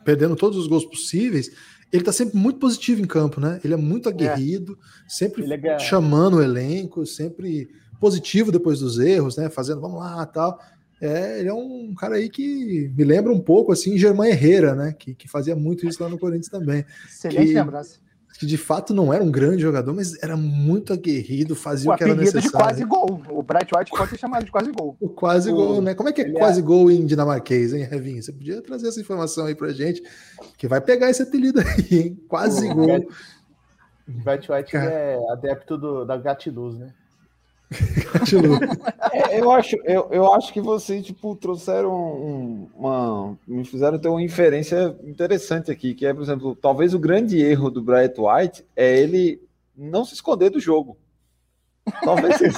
[0.03, 1.51] perdendo todos os gols possíveis,
[1.91, 3.59] ele tá sempre muito positivo em campo, né?
[3.63, 5.09] Ele é muito aguerrido, é.
[5.09, 9.49] sempre é chamando o elenco, sempre positivo depois dos erros, né?
[9.49, 10.59] Fazendo, vamos lá, tal.
[11.01, 14.93] É, ele é um cara aí que me lembra um pouco assim Germán Herrera, né?
[14.97, 16.85] Que, que fazia muito isso lá no Corinthians também.
[17.07, 18.02] Excelente que, lembrança
[18.37, 21.97] que de fato não era um grande jogador, mas era muito aguerrido, fazia o, o
[21.97, 22.41] que era necessário.
[22.41, 23.21] de quase gol.
[23.29, 24.97] O Bright White pode ser chamado de quase gol.
[24.99, 25.55] O quase o...
[25.55, 25.93] gol, né?
[25.93, 26.63] Como é que é Ele quase é...
[26.63, 28.21] gol em dinamarquês, hein, Revinho?
[28.21, 30.03] Você podia trazer essa informação aí pra gente,
[30.57, 32.19] que vai pegar esse apelido aí, hein?
[32.27, 33.07] Quase o gol.
[34.07, 36.93] Bright White é adepto do, da gratiluz, né?
[39.11, 43.37] É, eu, acho, eu, eu acho que vocês tipo, trouxeram um, uma.
[43.47, 47.69] me fizeram ter uma inferência interessante aqui, que é, por exemplo, talvez o grande erro
[47.69, 49.41] do Bright White é ele
[49.75, 50.97] não se esconder do jogo.
[52.03, 52.51] Talvez se,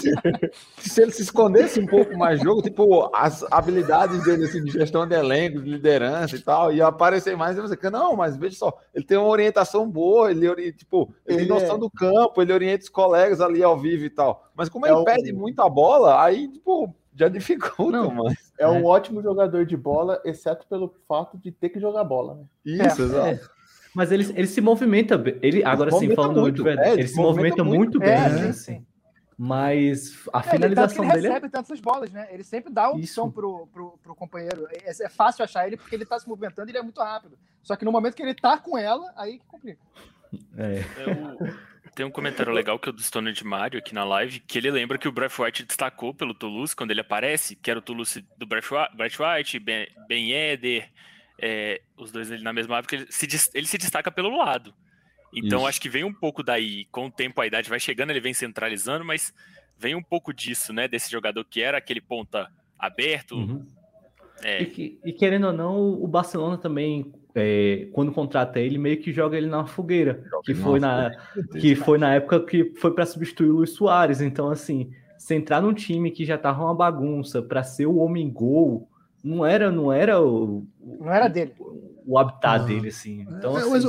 [0.78, 5.07] se, ele se escondesse um pouco mais jogo, tipo, as habilidades dele assim, de gestão
[5.07, 7.57] de elenco, de liderança e tal, ia aparecer mais.
[7.57, 11.47] Você, não, mas veja só, ele tem uma orientação boa, ele, tipo, ele, ele tem
[11.47, 11.80] noção é...
[11.80, 14.47] do campo, ele orienta os colegas ali ao vivo e tal.
[14.55, 15.03] Mas como é ele o...
[15.03, 18.53] perde muita bola, aí, tipo, já dificulta não, mais.
[18.59, 18.84] É um é.
[18.84, 22.43] ótimo jogador de bola, exceto pelo fato de ter que jogar bola, né?
[22.63, 23.28] Isso, é, exato.
[23.28, 23.39] É.
[23.95, 25.39] Mas ele, ele se movimenta bem.
[25.41, 27.99] Ele, agora sim, falando muito, de verdade, é, ele, ele se movimenta, movimenta muito, muito
[27.99, 28.09] bem.
[28.09, 28.49] É, né?
[28.49, 28.86] Assim.
[29.38, 31.27] Mas a é, finalização ele, dele.
[31.27, 32.27] Ele recebe tantas bolas, né?
[32.31, 34.65] Ele sempre dá a opção pro, pro, pro, companheiro.
[34.71, 37.38] É, é, fácil achar ele porque ele tá se movimentando e ele é muito rápido.
[37.61, 39.79] Só que no momento que ele tá com ela, aí que complica.
[40.57, 40.83] É.
[41.93, 44.71] tem um comentário legal que é do Stone de Mario aqui na live, que ele
[44.71, 48.25] lembra que o Breath White destacou pelo Toulouse quando ele aparece, que era o Toulouse
[48.38, 48.69] do Breath
[49.19, 50.89] White, Ben, ben Eder,
[51.38, 54.73] é, os dois ali na mesma época, ele se, ele se destaca pelo lado.
[55.34, 55.67] Então Isso.
[55.67, 58.34] acho que vem um pouco daí, com o tempo a idade vai chegando, ele vem
[58.34, 59.34] centralizando, mas
[59.78, 60.88] vem um pouco disso, né?
[60.88, 62.49] Desse jogador que era aquele ponta
[62.80, 63.36] aberto.
[63.36, 63.65] Uhum.
[64.43, 64.63] É.
[64.63, 69.38] E, e, querendo ou não, o Barcelona também, é, quando contrata ele, meio que joga
[69.38, 71.11] ele na fogueira, que foi na,
[71.59, 74.21] que foi na época que foi para substituir o Luiz Soares.
[74.21, 78.30] Então, assim, se entrar num time que já tava uma bagunça para ser o homem
[78.30, 78.89] gol,
[79.23, 82.65] não era, não era o, não era dele, o, o habitat ah.
[82.65, 83.21] dele, assim.
[83.21, 83.86] Então, é, assim, mas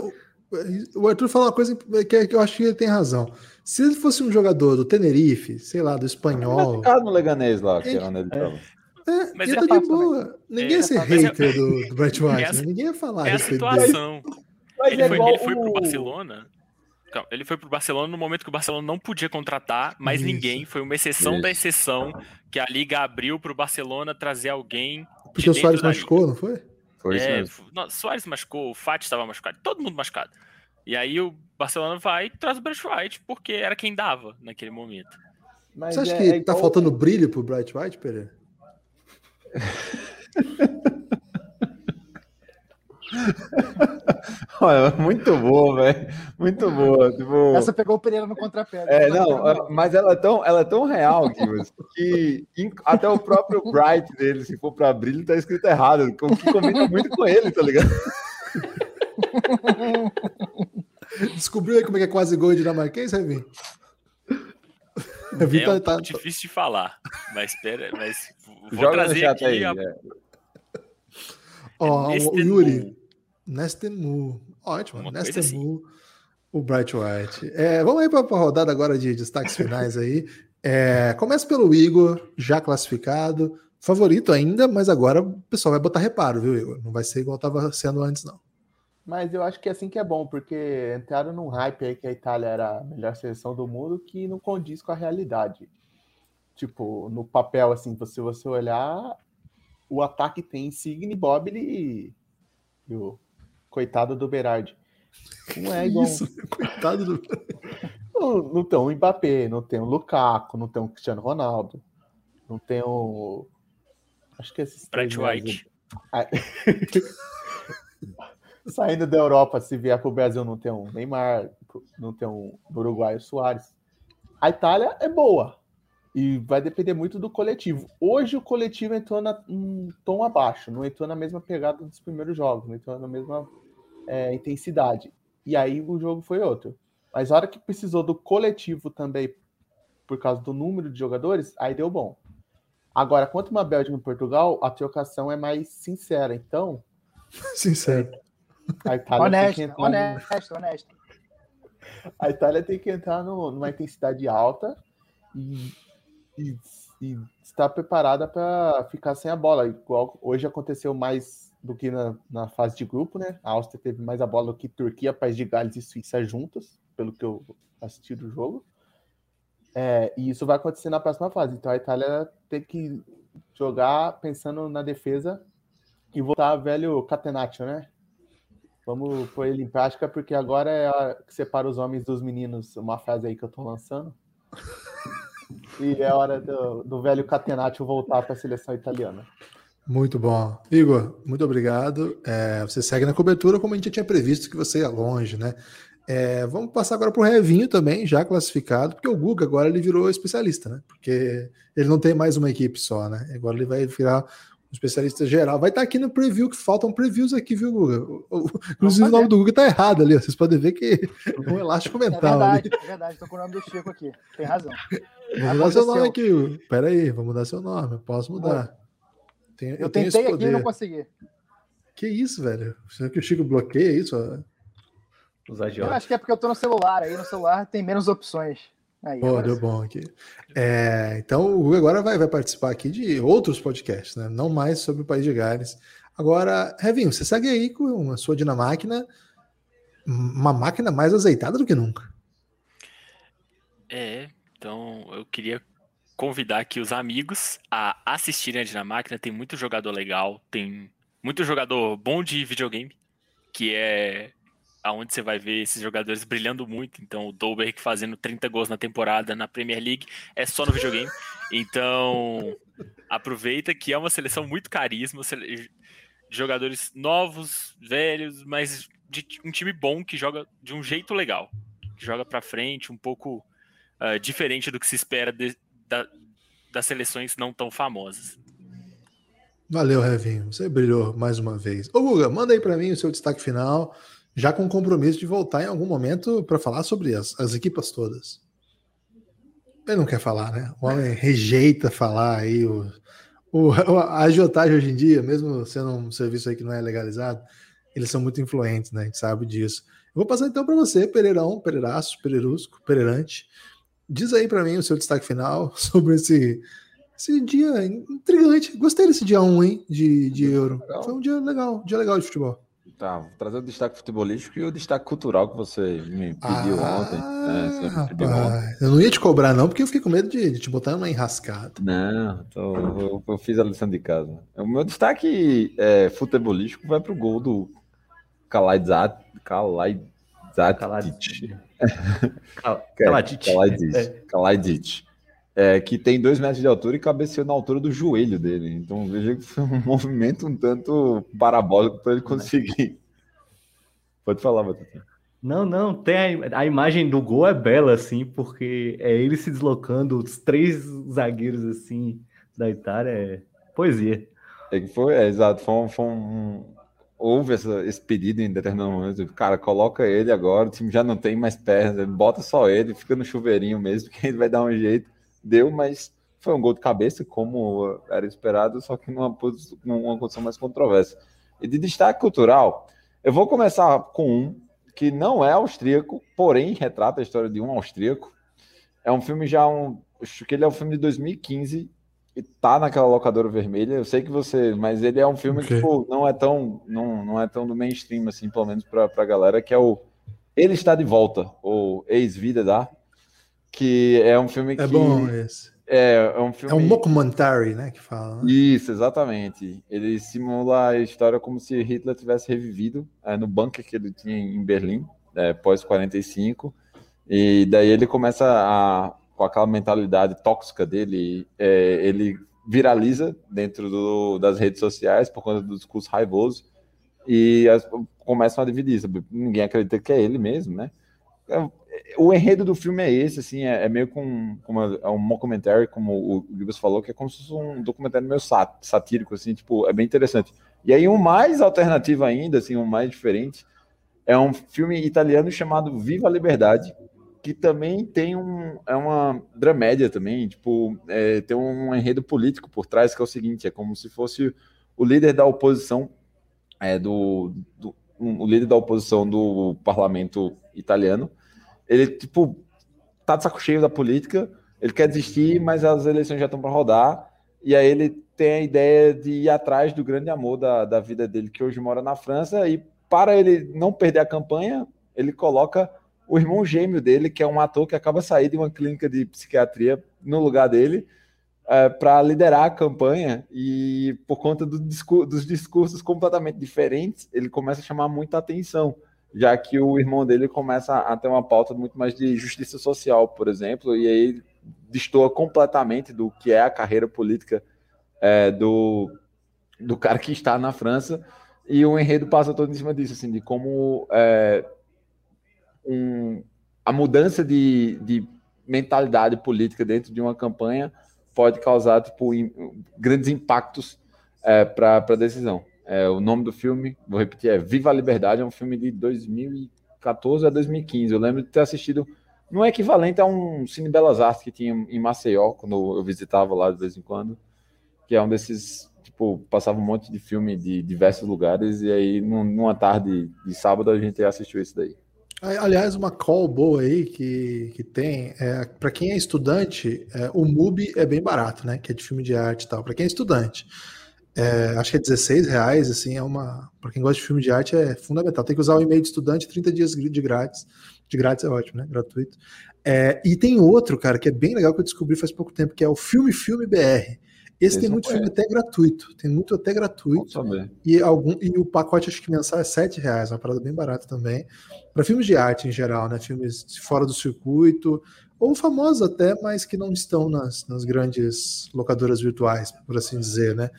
[0.95, 3.33] o Arthur falou uma coisa que eu acho que ele tem razão.
[3.65, 6.83] Se ele fosse um jogador do Tenerife, sei lá, do espanhol.
[6.85, 8.61] Ele no Leganês lá, que era onde ele estava.
[9.09, 10.39] É, mas ia é tá de boa.
[10.49, 12.67] Ninguém é, ia ser hater do, do Brett White, essa, né?
[12.67, 13.29] Ninguém ia falar.
[13.29, 14.23] É a situação.
[14.85, 16.47] ele, é foi, ele foi pro Barcelona.
[17.31, 20.31] Ele foi pro Barcelona no momento que o Barcelona não podia contratar mais Isso.
[20.31, 20.65] ninguém.
[20.65, 21.43] Foi uma exceção Isso.
[21.43, 22.13] da exceção
[22.51, 25.07] que a liga abriu pro Barcelona trazer alguém.
[25.33, 26.63] Porque o Soares machucou, não foi?
[27.07, 27.91] Foi é, isso mesmo.
[27.91, 30.31] Soares machucou, o Fati estava machucado, todo mundo machucado.
[30.87, 34.71] E aí o Barcelona vai e traz o Bright White, porque era quem dava naquele
[34.71, 35.19] momento.
[35.75, 36.59] Mas Você acha é, que é tá igual...
[36.59, 38.35] faltando brilho pro Bright White, Pereira?
[44.61, 46.09] Olha, muito boa, velho.
[46.39, 47.13] Muito boa.
[47.13, 47.55] Tipo...
[47.57, 48.85] Essa pegou o Pereira no contrapé.
[48.89, 53.63] É, não, mas ela é tão, ela é tão real que, que até o próprio
[53.71, 56.13] Bright dele, se for para brilho, tá escrito errado.
[56.13, 57.89] Que combina muito com ele, tá ligado?
[61.35, 63.43] Descobriu aí como é que é quase gol dinamarquês, Revin?
[65.39, 66.01] É um tá, tá...
[66.01, 66.99] difícil de falar,
[67.35, 68.33] mas espera, mas
[68.71, 69.73] vou Joga trazer aqui aí, a...
[69.73, 69.97] é.
[71.79, 72.97] Ó, oh, o Yuri,
[73.47, 74.41] Nestemu.
[74.65, 75.39] Ótimo, Nestemu.
[75.39, 75.83] Assim.
[76.53, 77.51] O Bright White.
[77.55, 80.27] É, vamos aí para a rodada agora de destaques finais aí.
[80.63, 83.61] É, começa pelo Igor, já classificado.
[83.79, 86.81] Favorito ainda, mas agora o pessoal vai botar reparo, viu, Igor?
[86.83, 88.41] Não vai ser igual estava sendo antes, não.
[89.05, 92.09] Mas eu acho que é assim que é bom, porque entraram num hype aí que
[92.09, 95.69] a Itália era a melhor seleção do mundo que não condiz com a realidade.
[96.57, 99.17] Tipo, no papel, assim, se você olhar,
[99.89, 101.61] o ataque tem Insigne, Bobbili
[102.89, 103.17] e, e o
[103.77, 104.75] coitado do Berardi.
[105.55, 106.07] Não é igual.
[106.07, 107.23] Isso, coitado do.
[108.15, 111.83] Não, não tem o Mbappé, não tem o Lukaku, não tem o Cristiano Ronaldo,
[112.49, 113.47] não tem o.
[114.39, 114.89] Acho que esses.
[114.89, 115.71] Brett White.
[118.67, 121.51] Saindo da Europa, se vier para o Brasil, não tem um Neymar,
[121.99, 123.77] não tem um Uruguai o Soares.
[124.41, 125.59] A Itália é boa
[126.15, 127.91] e vai depender muito do coletivo.
[128.01, 132.35] Hoje o coletivo entrou na, um tom abaixo, não entrou na mesma pegada dos primeiros
[132.37, 133.47] jogos, não entrou na mesma
[134.07, 135.13] é, intensidade.
[135.45, 136.77] E aí o jogo foi outro.
[137.15, 139.35] Mas a hora que precisou do coletivo também,
[140.07, 142.17] por causa do número de jogadores, aí deu bom.
[142.95, 146.35] Agora, quanto uma Bélgica e Portugal, a trocação é mais sincera.
[146.35, 146.83] Então.
[147.55, 148.11] Sincero.
[148.87, 150.57] A Itália honesto, tem que entrar honesto, no...
[150.57, 150.97] honesto.
[152.19, 154.77] A Itália tem que entrar no, numa intensidade alta
[155.35, 155.73] e,
[156.39, 156.57] e,
[157.01, 159.67] e estar preparada para ficar sem a bola.
[159.67, 163.39] Igual hoje aconteceu mais do que na, na, fase de grupo, né?
[163.43, 166.81] A Áustria teve mais a bola do que Turquia, País de Gales e Suíça juntas,
[166.97, 167.45] pelo que eu
[167.81, 168.65] assisti do jogo.
[169.75, 171.55] É, e isso vai acontecer na próxima fase.
[171.55, 173.03] Então a Itália tem que
[173.53, 175.43] jogar pensando na defesa
[176.15, 177.89] e voltar velho Catenaccio, né?
[178.87, 182.77] Vamos pôr ele em prática, porque agora é a que separa os homens dos meninos,
[182.77, 184.15] uma frase aí que eu tô lançando.
[185.79, 189.25] E é hora do, do velho Catenaccio voltar para a seleção italiana.
[189.87, 190.61] Muito bom.
[190.71, 192.19] Igor, muito obrigado.
[192.25, 195.37] É, você segue na cobertura, como a gente já tinha previsto que você ia longe,
[195.37, 195.55] né?
[196.09, 199.81] É, vamos passar agora para o Revinho também, já classificado, porque o Guga agora ele
[199.81, 200.81] virou especialista, né?
[200.87, 203.29] Porque ele não tem mais uma equipe só, né?
[203.35, 204.25] Agora ele vai virar
[204.73, 205.59] especialista geral.
[205.59, 208.07] Vai estar aqui no preview, que faltam previews aqui, viu, Guga?
[208.73, 211.09] Inclusive o nome do Guga está errado ali, vocês podem ver que
[211.49, 212.41] um elástico mental.
[212.43, 212.85] É verdade, ali.
[212.85, 214.73] é verdade, estou com o nome do Chico aqui, tem razão.
[215.41, 218.86] Vou mudar seu nome aqui, pera aí, vou mudar seu nome, posso mudar.
[219.57, 221.07] Tenho, eu, eu tentei aqui e não consegui.
[221.95, 222.77] Que isso, velho?
[222.91, 224.15] Será que o Chico bloqueia isso?
[225.77, 228.59] Eu acho que é porque eu estou no celular, aí no celular tem menos opções.
[229.03, 230.03] Aí, Pô, deu bom aqui.
[230.55, 234.29] É, então o Hugo agora vai, vai participar aqui de outros podcasts, né?
[234.29, 235.79] Não mais sobre o País de Gales.
[236.19, 239.07] Agora, Revinho, você segue aí com a sua Dinamáquina,
[240.05, 242.03] uma máquina mais azeitada do que nunca.
[243.89, 245.63] É, então eu queria
[246.17, 249.19] convidar aqui os amigos a assistirem a Dinamáquina.
[249.19, 250.91] Tem muito jogador legal, tem
[251.23, 252.97] muito jogador bom de videogame,
[253.53, 254.33] que é
[254.83, 257.03] aonde você vai ver esses jogadores brilhando muito.
[257.03, 261.11] Então, o Dolberg fazendo 30 gols na temporada na Premier League é só no videogame.
[261.53, 262.57] Então,
[263.11, 265.23] aproveita que é uma seleção muito carisma,
[266.31, 271.51] jogadores novos, velhos, mas de um time bom que joga de um jeito legal,
[271.97, 273.45] que joga para frente, um pouco
[274.01, 275.57] uh, diferente do que se espera de,
[275.89, 276.07] da,
[276.73, 278.39] das seleções não tão famosas.
[279.69, 280.53] Valeu, Revinho.
[280.53, 281.89] Você brilhou mais uma vez.
[281.93, 283.95] Ô, Guga, manda aí para mim o seu destaque final
[284.37, 288.41] já com compromisso de voltar em algum momento para falar sobre as, as equipas todas.
[289.89, 290.73] Ele não quer falar, né?
[290.81, 292.67] O homem rejeita falar aí.
[292.67, 292.93] O,
[293.51, 297.43] o, a agiotagem hoje em dia, mesmo sendo um serviço aí que não é legalizado,
[297.95, 299.03] eles são muito influentes, né?
[299.03, 299.83] A gente sabe disso.
[300.09, 303.47] Eu vou passar então para você, Pereirão, Pereiraço, Pereirusco, Pereirante.
[304.09, 306.61] Diz aí para mim o seu destaque final sobre esse,
[307.17, 308.77] esse dia intrigante.
[308.77, 310.83] Gostei desse dia 1, hein, de, de Euro.
[311.05, 312.61] Foi um dia legal, dia legal de futebol.
[312.99, 317.01] Tá, vou trazer o destaque futebolístico e o destaque cultural que você me pediu ah,
[317.01, 317.19] ontem.
[317.19, 318.77] É, ontem.
[318.81, 320.93] Eu não ia te cobrar, não, porque eu fiquei com medo de, de te botar
[320.93, 321.75] numa enrascada.
[321.83, 324.39] Não, tô, eu, eu, fiz a lição de casa.
[324.57, 327.71] O meu destaque é, futebolístico vai para o gol do
[328.49, 329.23] Kalaidzat.
[330.57, 331.59] Kalaidzat.
[332.97, 334.27] Kalaidzic.
[334.29, 335.07] Kalaidzic
[335.57, 338.75] é, que tem dois metros de altura e cabeceou na altura do joelho dele.
[338.75, 342.99] Então veja que foi um movimento um tanto parabólico para ele conseguir.
[344.23, 345.03] Pode falar, Batutinha.
[345.43, 349.51] Não, não, tem a, a, imagem do gol é bela, assim, porque é ele se
[349.51, 352.21] deslocando, os três zagueiros, assim,
[352.57, 353.43] da Itália, é
[353.75, 354.29] poesia.
[354.73, 356.65] É que foi, é, exato, foi um, foi um
[357.19, 361.17] houve essa, esse pedido em determinado momento, cara, coloca ele agora, o time já não
[361.17, 364.73] tem mais pernas, bota só ele, fica no chuveirinho mesmo, que ele vai dar um
[364.73, 365.11] jeito
[365.47, 369.37] deu, mas foi um gol de cabeça, como era esperado, só que numa,
[369.85, 371.17] numa condição mais controversa.
[371.61, 372.89] E de destaque cultural,
[373.23, 374.61] eu vou começar com um
[374.95, 378.33] que não é austríaco, porém retrata a história de um austríaco.
[379.05, 381.91] É um filme já um, acho que ele é um filme de 2015 e
[382.43, 383.95] tá naquela locadora vermelha.
[383.95, 385.81] Eu sei que você, mas ele é um filme okay.
[385.81, 389.25] que não é tão não, não é tão do mainstream assim, pelo menos para a
[389.25, 389.99] galera, que é o
[390.57, 392.89] Ele está de volta, ou Ex-Vida da,
[393.73, 395.77] que é um filme é que É bom esse.
[395.87, 396.75] É, é um filme.
[396.75, 397.91] É um documentary, né?
[397.93, 398.43] Que fala.
[398.43, 398.51] Né?
[398.51, 399.83] Isso, exatamente.
[399.89, 404.37] Ele simula a história como se Hitler tivesse revivido é, no bunker que ele tinha
[404.37, 406.75] em Berlim, é, pós 45.
[407.29, 414.39] E daí ele começa a, com aquela mentalidade tóxica dele, é, ele viraliza dentro do,
[414.39, 416.65] das redes sociais por conta do discurso raivoso
[417.27, 419.03] e as, começam a dividir.
[419.31, 420.91] Ninguém acredita que é ele mesmo, né?
[421.49, 421.69] É,
[422.19, 425.89] o enredo do filme é esse, assim, é, é meio com, com é um documentário,
[425.89, 429.55] como o Gibas falou, que é como se fosse um documentário meio sat, satírico, assim,
[429.55, 430.53] tipo, é bem interessante.
[430.85, 433.65] E aí um mais alternativo ainda, assim, um mais diferente,
[434.27, 436.93] é um filme italiano chamado Viva a Liberdade,
[437.47, 442.87] que também tem um, é uma dramédia também, tipo, é, tem um enredo político por
[442.87, 444.53] trás, que é o seguinte, é como se fosse
[444.97, 446.11] o líder da oposição,
[446.81, 451.31] é, do, do um, o líder da oposição do parlamento italiano,
[451.89, 452.57] ele, tipo,
[453.25, 454.51] tá de saco cheio da política,
[454.83, 457.31] ele quer desistir, mas as eleições já estão para rodar,
[457.63, 461.29] e aí ele tem a ideia de ir atrás do grande amor da, da vida
[461.29, 464.85] dele, que hoje mora na França, e para ele não perder a campanha,
[465.15, 465.89] ele coloca
[466.29, 469.25] o irmão gêmeo dele, que é um ator que acaba sair de uma clínica de
[469.25, 471.07] psiquiatria no lugar dele,
[471.69, 473.47] é, para liderar a campanha.
[473.51, 478.97] E por conta do discur dos discursos completamente diferentes, ele começa a chamar muita atenção
[479.37, 483.29] já que o irmão dele começa a ter uma pauta muito mais de justiça social,
[483.29, 484.43] por exemplo, e aí
[484.89, 487.63] destoa completamente do que é a carreira política
[488.19, 489.11] é, do,
[489.79, 491.21] do cara que está na França,
[491.69, 494.65] e o enredo passa todo em cima disso, assim, de como é,
[495.87, 496.43] um,
[496.85, 498.29] a mudança de, de
[498.67, 500.93] mentalidade política dentro de uma campanha
[501.35, 502.31] pode causar tipo,
[502.99, 503.99] grandes impactos
[504.43, 505.65] é, para a decisão.
[505.85, 508.91] É, o nome do filme, vou repetir, é Viva a Liberdade, é um filme de
[508.91, 511.13] 2014 a 2015.
[511.13, 512.07] Eu lembro de ter assistido,
[512.51, 516.55] não é equivalente a um Cine Belas Artes que tinha em Maceió, quando eu visitava
[516.55, 517.39] lá de vez em quando,
[518.09, 522.21] que é um desses, tipo, passava um monte de filme de diversos lugares, e aí
[522.21, 524.97] numa tarde de sábado a gente assistiu esse daí.
[525.43, 530.47] Aliás, uma call boa aí que, que tem, é, para quem é estudante, é, o
[530.47, 531.77] MUBI é bem barato, né?
[531.77, 532.83] Que é de filme de arte e tal.
[532.83, 533.67] Para quem é estudante,
[534.35, 536.71] é, acho que é 16 reais, assim, é uma.
[536.81, 538.45] Para quem gosta de filme de arte, é fundamental.
[538.45, 540.67] Tem que usar o e-mail de estudante 30 dias de grátis.
[541.07, 541.87] De grátis é ótimo, né?
[541.89, 542.39] Gratuito.
[542.83, 545.75] É, e tem outro, cara, que é bem legal que eu descobri faz pouco tempo,
[545.75, 547.19] que é o Filme Filme BR.
[547.61, 549.15] Esse, tem muito filme até gratuito.
[549.17, 550.43] Tem muito até gratuito.
[550.85, 554.07] E, algum, e o pacote, acho que mensal é 7 reais, uma parada bem barata
[554.07, 554.47] também.
[554.93, 556.19] Para filmes de arte em geral, né?
[556.19, 558.03] Filmes fora do circuito,
[558.39, 563.57] ou famosos até, mas que não estão nas, nas grandes locadoras virtuais, por assim dizer,
[563.57, 563.71] né?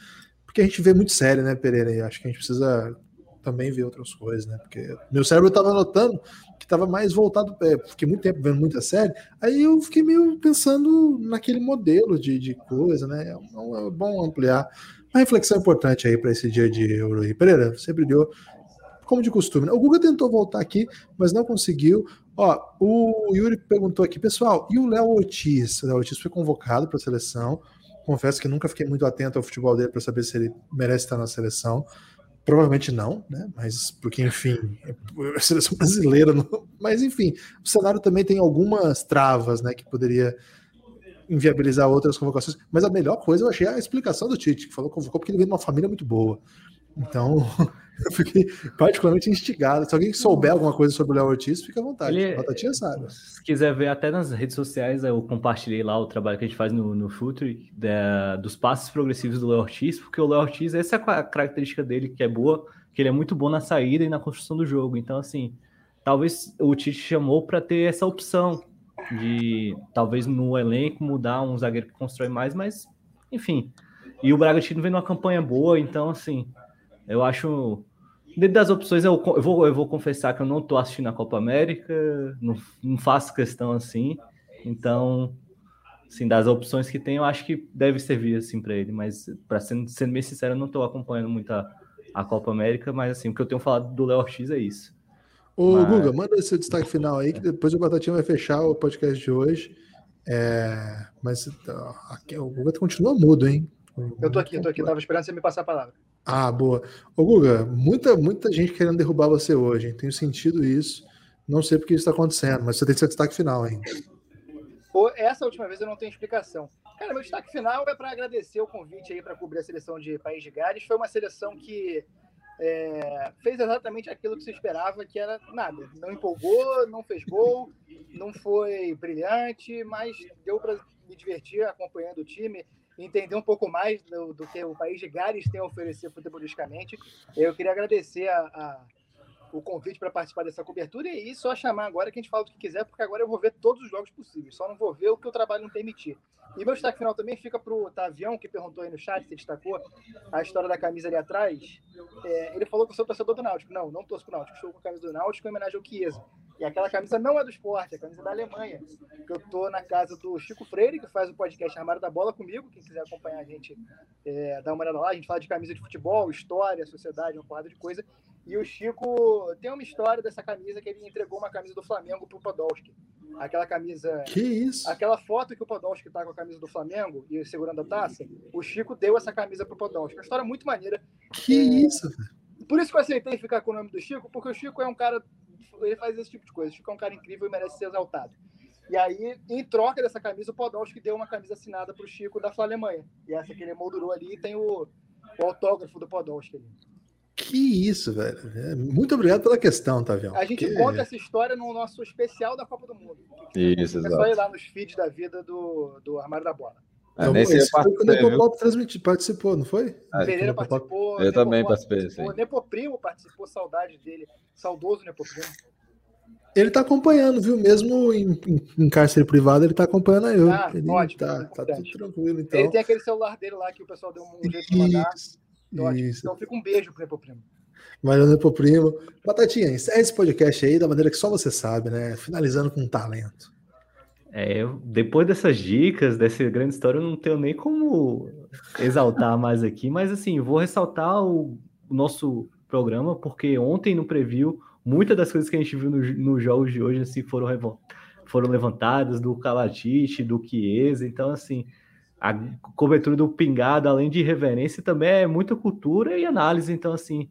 [0.46, 1.92] Porque a gente vê muito série, né, Pereira?
[1.92, 2.96] E acho que a gente precisa
[3.44, 4.58] também ver outras coisas, né?
[4.58, 6.20] Porque meu cérebro estava notando
[6.58, 10.38] que estava mais voltado, é, fiquei muito tempo vendo muita série, aí eu fiquei meio
[10.40, 13.24] pensando naquele modelo de, de coisa, né?
[13.24, 14.68] É, é bom ampliar.
[15.14, 17.22] Uma reflexão importante aí para esse dia de Euro.
[17.36, 18.30] Pereira, você brilhou
[19.06, 19.68] como de costume.
[19.68, 19.72] Né?
[19.72, 20.86] O Guga tentou voltar aqui,
[21.18, 22.06] mas não conseguiu.
[22.36, 25.82] Ó, o Yuri perguntou aqui, pessoal, e o Léo Ortiz?
[25.82, 27.62] O Léo Ortiz foi convocado para a seleção
[28.08, 31.18] confesso que nunca fiquei muito atento ao futebol dele para saber se ele merece estar
[31.18, 31.86] na seleção.
[32.48, 33.46] Provavelmente não, né?
[33.54, 34.96] Mas porque, enfim, é
[35.36, 36.34] a seleção brasileira.
[36.34, 36.48] Não...
[36.80, 39.74] Mas, enfim, o cenário também tem algumas travas, né?
[39.74, 40.34] Que poderia
[41.30, 42.58] inviabilizar outras convocações.
[42.72, 45.30] Mas a melhor coisa eu achei a explicação do Tite, que falou que convocou porque
[45.30, 46.40] ele veio de uma família muito boa.
[46.96, 47.36] Então,
[48.06, 48.46] eu fiquei
[48.78, 49.88] particularmente instigado.
[49.88, 52.18] Se alguém souber alguma coisa sobre o Léo Ortiz, fica à vontade.
[52.18, 53.12] Ele, Batatinha sabe.
[53.12, 56.58] Se quiser ver até nas redes sociais, eu compartilhei lá o trabalho que a gente
[56.58, 60.74] faz no, no Future da, dos passos progressivos do Léo Ortiz, porque o Léo Ortiz,
[60.74, 64.04] essa é a característica dele que é boa, que ele é muito bom na saída
[64.04, 64.98] e na construção do jogo.
[64.98, 65.54] Então, assim,
[66.04, 68.64] talvez o Tite chamou para ter essa opção
[69.20, 72.88] de talvez no elenco mudar um zagueiro que constrói mais, mas
[73.32, 73.72] enfim.
[74.22, 76.48] E o Bragantino vem numa campanha boa, então assim,
[77.08, 77.84] eu acho.
[78.38, 81.12] Dentro das opções, eu, eu, vou, eu vou confessar que eu não estou assistindo a
[81.12, 81.92] Copa América,
[82.40, 84.16] não, não faço questão assim.
[84.64, 85.36] Então,
[86.08, 88.92] assim, das opções que tem, eu acho que deve servir assim para ele.
[88.92, 91.68] Mas, para ser, sendo bem sincero, eu não estou acompanhando muito a,
[92.14, 92.94] a, Copa América.
[92.94, 94.96] Mas, assim, o que eu tenho falado do Léo X é isso.
[95.56, 95.90] Ô, mas...
[95.90, 99.32] Guga, manda esse destaque final aí, que depois o Batatinha vai fechar o podcast de
[99.32, 99.76] hoje.
[100.28, 101.50] É, mas
[102.12, 103.68] aqui, o Guga continua mudo, hein?
[104.22, 105.94] Eu tô aqui, eu tô aqui, tava esperando você me passar a palavra.
[106.30, 106.84] Ah, boa.
[107.16, 109.96] Ô, Guga, muita, muita gente querendo derrubar você hoje, hein?
[109.96, 111.08] Tenho sentido isso.
[111.48, 113.90] Não sei porque isso está acontecendo, mas você tem seu destaque final ainda.
[115.16, 116.70] Essa última vez eu não tenho explicação.
[117.00, 120.20] Cara, meu destaque final é para agradecer o convite aí para cobrir a seleção de
[120.20, 120.84] País de Gales.
[120.84, 122.04] Foi uma seleção que
[122.60, 125.90] é, fez exatamente aquilo que se esperava, que era nada.
[125.96, 127.72] Não empolgou, não fez gol,
[128.10, 132.66] não foi brilhante, mas deu para me divertir acompanhando o time,
[132.98, 136.98] entender um pouco mais do, do que o país de Gales tem a oferecer futebolisticamente.
[137.36, 138.80] Eu queria agradecer a, a
[139.58, 142.46] o convite para participar dessa cobertura e só chamar agora que a gente fala o
[142.46, 145.10] que quiser, porque agora eu vou ver todos os jogos possíveis, só não vou ver
[145.10, 146.18] o que o trabalho não permitir.
[146.56, 149.36] E meu destaque final também fica para o Tavião, que perguntou aí no chat, se
[149.36, 149.80] destacou
[150.32, 151.80] a história da camisa ali atrás.
[152.24, 153.72] É, ele falou que eu sou torcedor do Náutico.
[153.72, 156.24] Não, não torço pro Náutico, estou com a camisa do Náutico em homenagem ao Chiesa.
[156.60, 158.82] E aquela camisa não é do esporte, é a camisa da Alemanha.
[159.28, 162.34] Que eu tô na casa do Chico Freire, que faz o podcast Armário da Bola
[162.34, 162.70] comigo.
[162.72, 163.78] Quem quiser acompanhar a gente,
[164.26, 165.10] é, dá uma olhada lá.
[165.10, 168.04] A gente fala de camisa de futebol, história, sociedade, uma porrada de coisa.
[168.48, 172.26] E o Chico tem uma história dessa camisa que ele entregou uma camisa do Flamengo
[172.26, 172.96] pro Podolski.
[173.40, 174.24] Aquela camisa.
[174.26, 174.90] Que isso?
[174.90, 178.26] Aquela foto que o Podolski tá com a camisa do Flamengo e segurando a taça,
[178.54, 180.18] o Chico deu essa camisa pro Podolski.
[180.18, 181.04] Uma história muito maneira.
[181.34, 181.64] Que é...
[181.86, 182.10] isso,
[182.70, 184.88] Por isso que eu aceitei ficar com o nome do Chico, porque o Chico é
[184.88, 185.22] um cara.
[185.82, 186.72] Ele faz esse tipo de coisa.
[186.72, 188.32] O Chico é um cara incrível e merece ser exaltado.
[188.90, 192.54] E aí, em troca dessa camisa, o Podolski deu uma camisa assinada pro Chico da
[192.58, 193.06] Alemanha.
[193.28, 194.88] E essa que ele moldurou ali tem o,
[195.38, 196.97] o autógrafo do Podolski ali.
[197.38, 198.52] Que isso, velho.
[198.56, 200.36] É, muito obrigado pela questão, Tavião.
[200.36, 200.74] A gente que...
[200.74, 203.20] conta essa história no nosso especial da Copa do Mundo.
[203.56, 204.16] Isso, exato.
[204.16, 206.76] É só ir lá nos feeds da vida do, do Armário da Bola.
[207.16, 209.96] É, então, nesse esse foi o Nepopop transmitiu, participou, não foi?
[210.12, 211.22] Ah, Pereira participou.
[211.22, 212.24] Eu também participei, sim.
[212.24, 214.28] O Nepoprimo participou, saudade dele.
[214.56, 215.46] Saudoso Nepoprimo.
[216.56, 217.56] Ele tá acompanhando, viu?
[217.56, 220.52] Mesmo em, em, em cárcere privado, ele tá acompanhando eu.
[220.52, 222.60] Ah, ele ótimo, tá, tá tudo tranquilo, então.
[222.60, 225.12] Ele tem aquele celular dele lá que o pessoal deu um jeito de mandar.
[225.16, 225.38] Isso.
[225.96, 226.22] Isso.
[226.24, 227.42] Então fica um beijo pro Nepoprimo.
[228.02, 228.98] Valeu, Nepoprimo.
[229.26, 232.16] Batatinha, encerra esse podcast aí da maneira que só você sabe, né?
[232.16, 233.52] Finalizando com talento.
[234.32, 238.30] É, eu, depois dessas dicas, dessa grande história, eu não tenho nem como
[238.80, 241.58] exaltar mais aqui, mas assim, vou ressaltar o,
[241.90, 246.18] o nosso programa, porque ontem no preview, muitas das coisas que a gente viu nos
[246.18, 247.80] no jogos de hoje assim, foram,
[248.26, 251.66] foram levantadas, do Calatite, do Chiesa, então assim,
[252.20, 252.34] a
[252.76, 256.74] cobertura do pingado, além de reverência, também é muita cultura e análise.
[256.74, 257.30] Então, assim,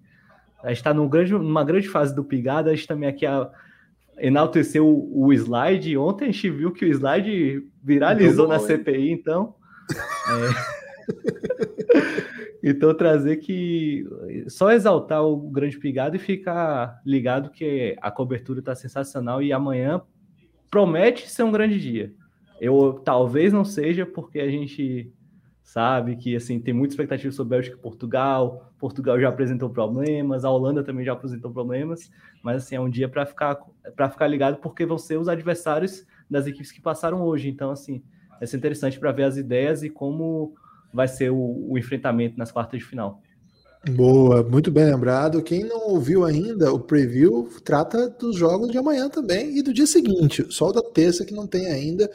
[0.63, 3.51] a gente está numa grande fase do pingado, a gente também aqui a,
[4.19, 5.97] enalteceu o, o, slide.
[5.97, 9.55] Ontem a gente viu que o slide viralizou na CPI, então.
[10.31, 10.77] É...
[12.71, 14.07] então, trazer que.
[14.49, 20.01] Só exaltar o grande pingado e ficar ligado que a cobertura está sensacional e amanhã
[20.71, 22.13] promete ser um grande dia.
[22.61, 25.13] Eu talvez não seja porque a gente
[25.63, 28.73] sabe que assim tem muita expectativa sobre Bélgica e Portugal.
[28.79, 32.11] Portugal já apresentou problemas, a Holanda também já apresentou problemas,
[32.43, 33.59] mas assim é um dia para ficar
[33.95, 37.49] para ficar ligado porque vão ser os adversários das equipes que passaram hoje.
[37.49, 38.03] Então assim,
[38.39, 40.55] vai ser interessante para ver as ideias e como
[40.93, 43.21] vai ser o, o enfrentamento nas quartas de final.
[43.91, 45.43] Boa, muito bem lembrado.
[45.43, 49.87] Quem não ouviu ainda, o preview trata dos jogos de amanhã também e do dia
[49.87, 52.11] seguinte, só o da terça que não tem ainda.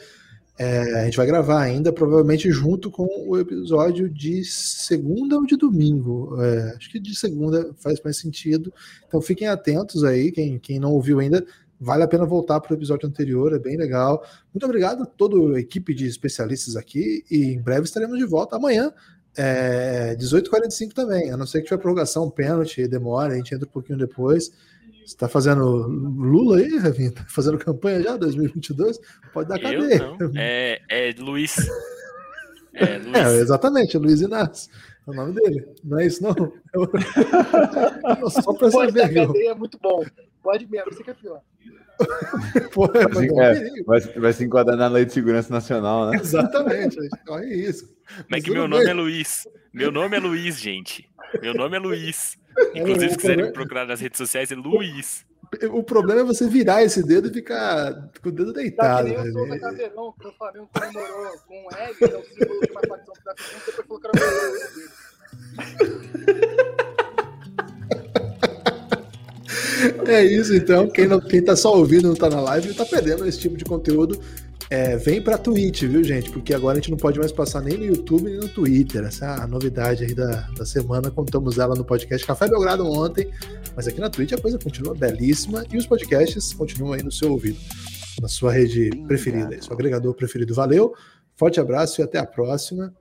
[0.58, 5.56] É, a gente vai gravar ainda, provavelmente junto com o episódio de segunda ou de
[5.56, 6.40] domingo.
[6.42, 8.72] É, acho que de segunda faz mais sentido.
[9.06, 11.44] Então fiquem atentos aí, quem, quem não ouviu ainda,
[11.80, 14.24] vale a pena voltar para o episódio anterior, é bem legal.
[14.54, 18.56] Muito obrigado a toda a equipe de especialistas aqui e em breve estaremos de volta
[18.56, 18.92] amanhã.
[19.34, 23.72] É, 18h45 também, a não ser que tiver prorrogação, pênalti, demora, a gente entra um
[23.72, 24.52] pouquinho depois.
[25.04, 27.12] Você tá fazendo Lula aí, Ravinha?
[27.12, 28.98] Tá fazendo campanha já, 2022?
[29.32, 29.98] Pode dar cadeia.
[29.98, 30.32] Não.
[30.36, 31.56] É, é Luiz.
[32.74, 33.14] É, Luiz.
[33.14, 34.72] É, exatamente, Luiz Inácio.
[35.06, 35.68] É o nome dele.
[35.84, 36.34] Não é isso, não?
[36.72, 36.88] Eu...
[38.30, 39.14] Só pra Pode saber.
[39.14, 40.02] Dar cadeia é muito bom.
[40.42, 41.42] Pode mesmo, você que é pior.
[42.72, 46.18] Pô, vai, se, é, vai, vai, se enquadrar na Lei de Segurança Nacional, né?
[46.18, 46.96] Exatamente,
[47.28, 47.94] olha isso.
[48.24, 49.46] Como é que meu nome é Luiz?
[49.72, 51.08] Meu nome é Luiz, gente.
[51.40, 52.38] Meu nome é Luiz.
[52.74, 55.24] Inclusive, se quiserem me procurar nas redes sociais, é Luiz.
[55.70, 59.08] O problema é você virar esse dedo e ficar com o dedo deitado.
[59.08, 59.58] Tá, que nem o Souza
[60.18, 63.24] que o Flamengo comemorou com o Egg, que é o símbolo de uma facção que
[63.24, 63.34] tá
[63.66, 64.20] depois falou que era o
[64.74, 64.90] dele.
[70.06, 70.88] É isso, então.
[70.88, 73.64] Quem, não, quem tá só ouvindo não tá na live, tá perdendo esse tipo de
[73.64, 74.20] conteúdo
[74.72, 76.30] é, vem pra Twitch, viu, gente?
[76.30, 79.04] Porque agora a gente não pode mais passar nem no YouTube nem no Twitter.
[79.04, 81.10] Essa é a novidade aí da, da semana.
[81.10, 83.30] Contamos ela no podcast Café Belgrado ontem.
[83.76, 87.32] Mas aqui na Twitch a coisa continua belíssima e os podcasts continuam aí no seu
[87.32, 87.58] ouvido,
[88.18, 90.54] na sua rede preferida, seu agregador preferido.
[90.54, 90.94] Valeu,
[91.36, 92.94] forte abraço e até a próxima.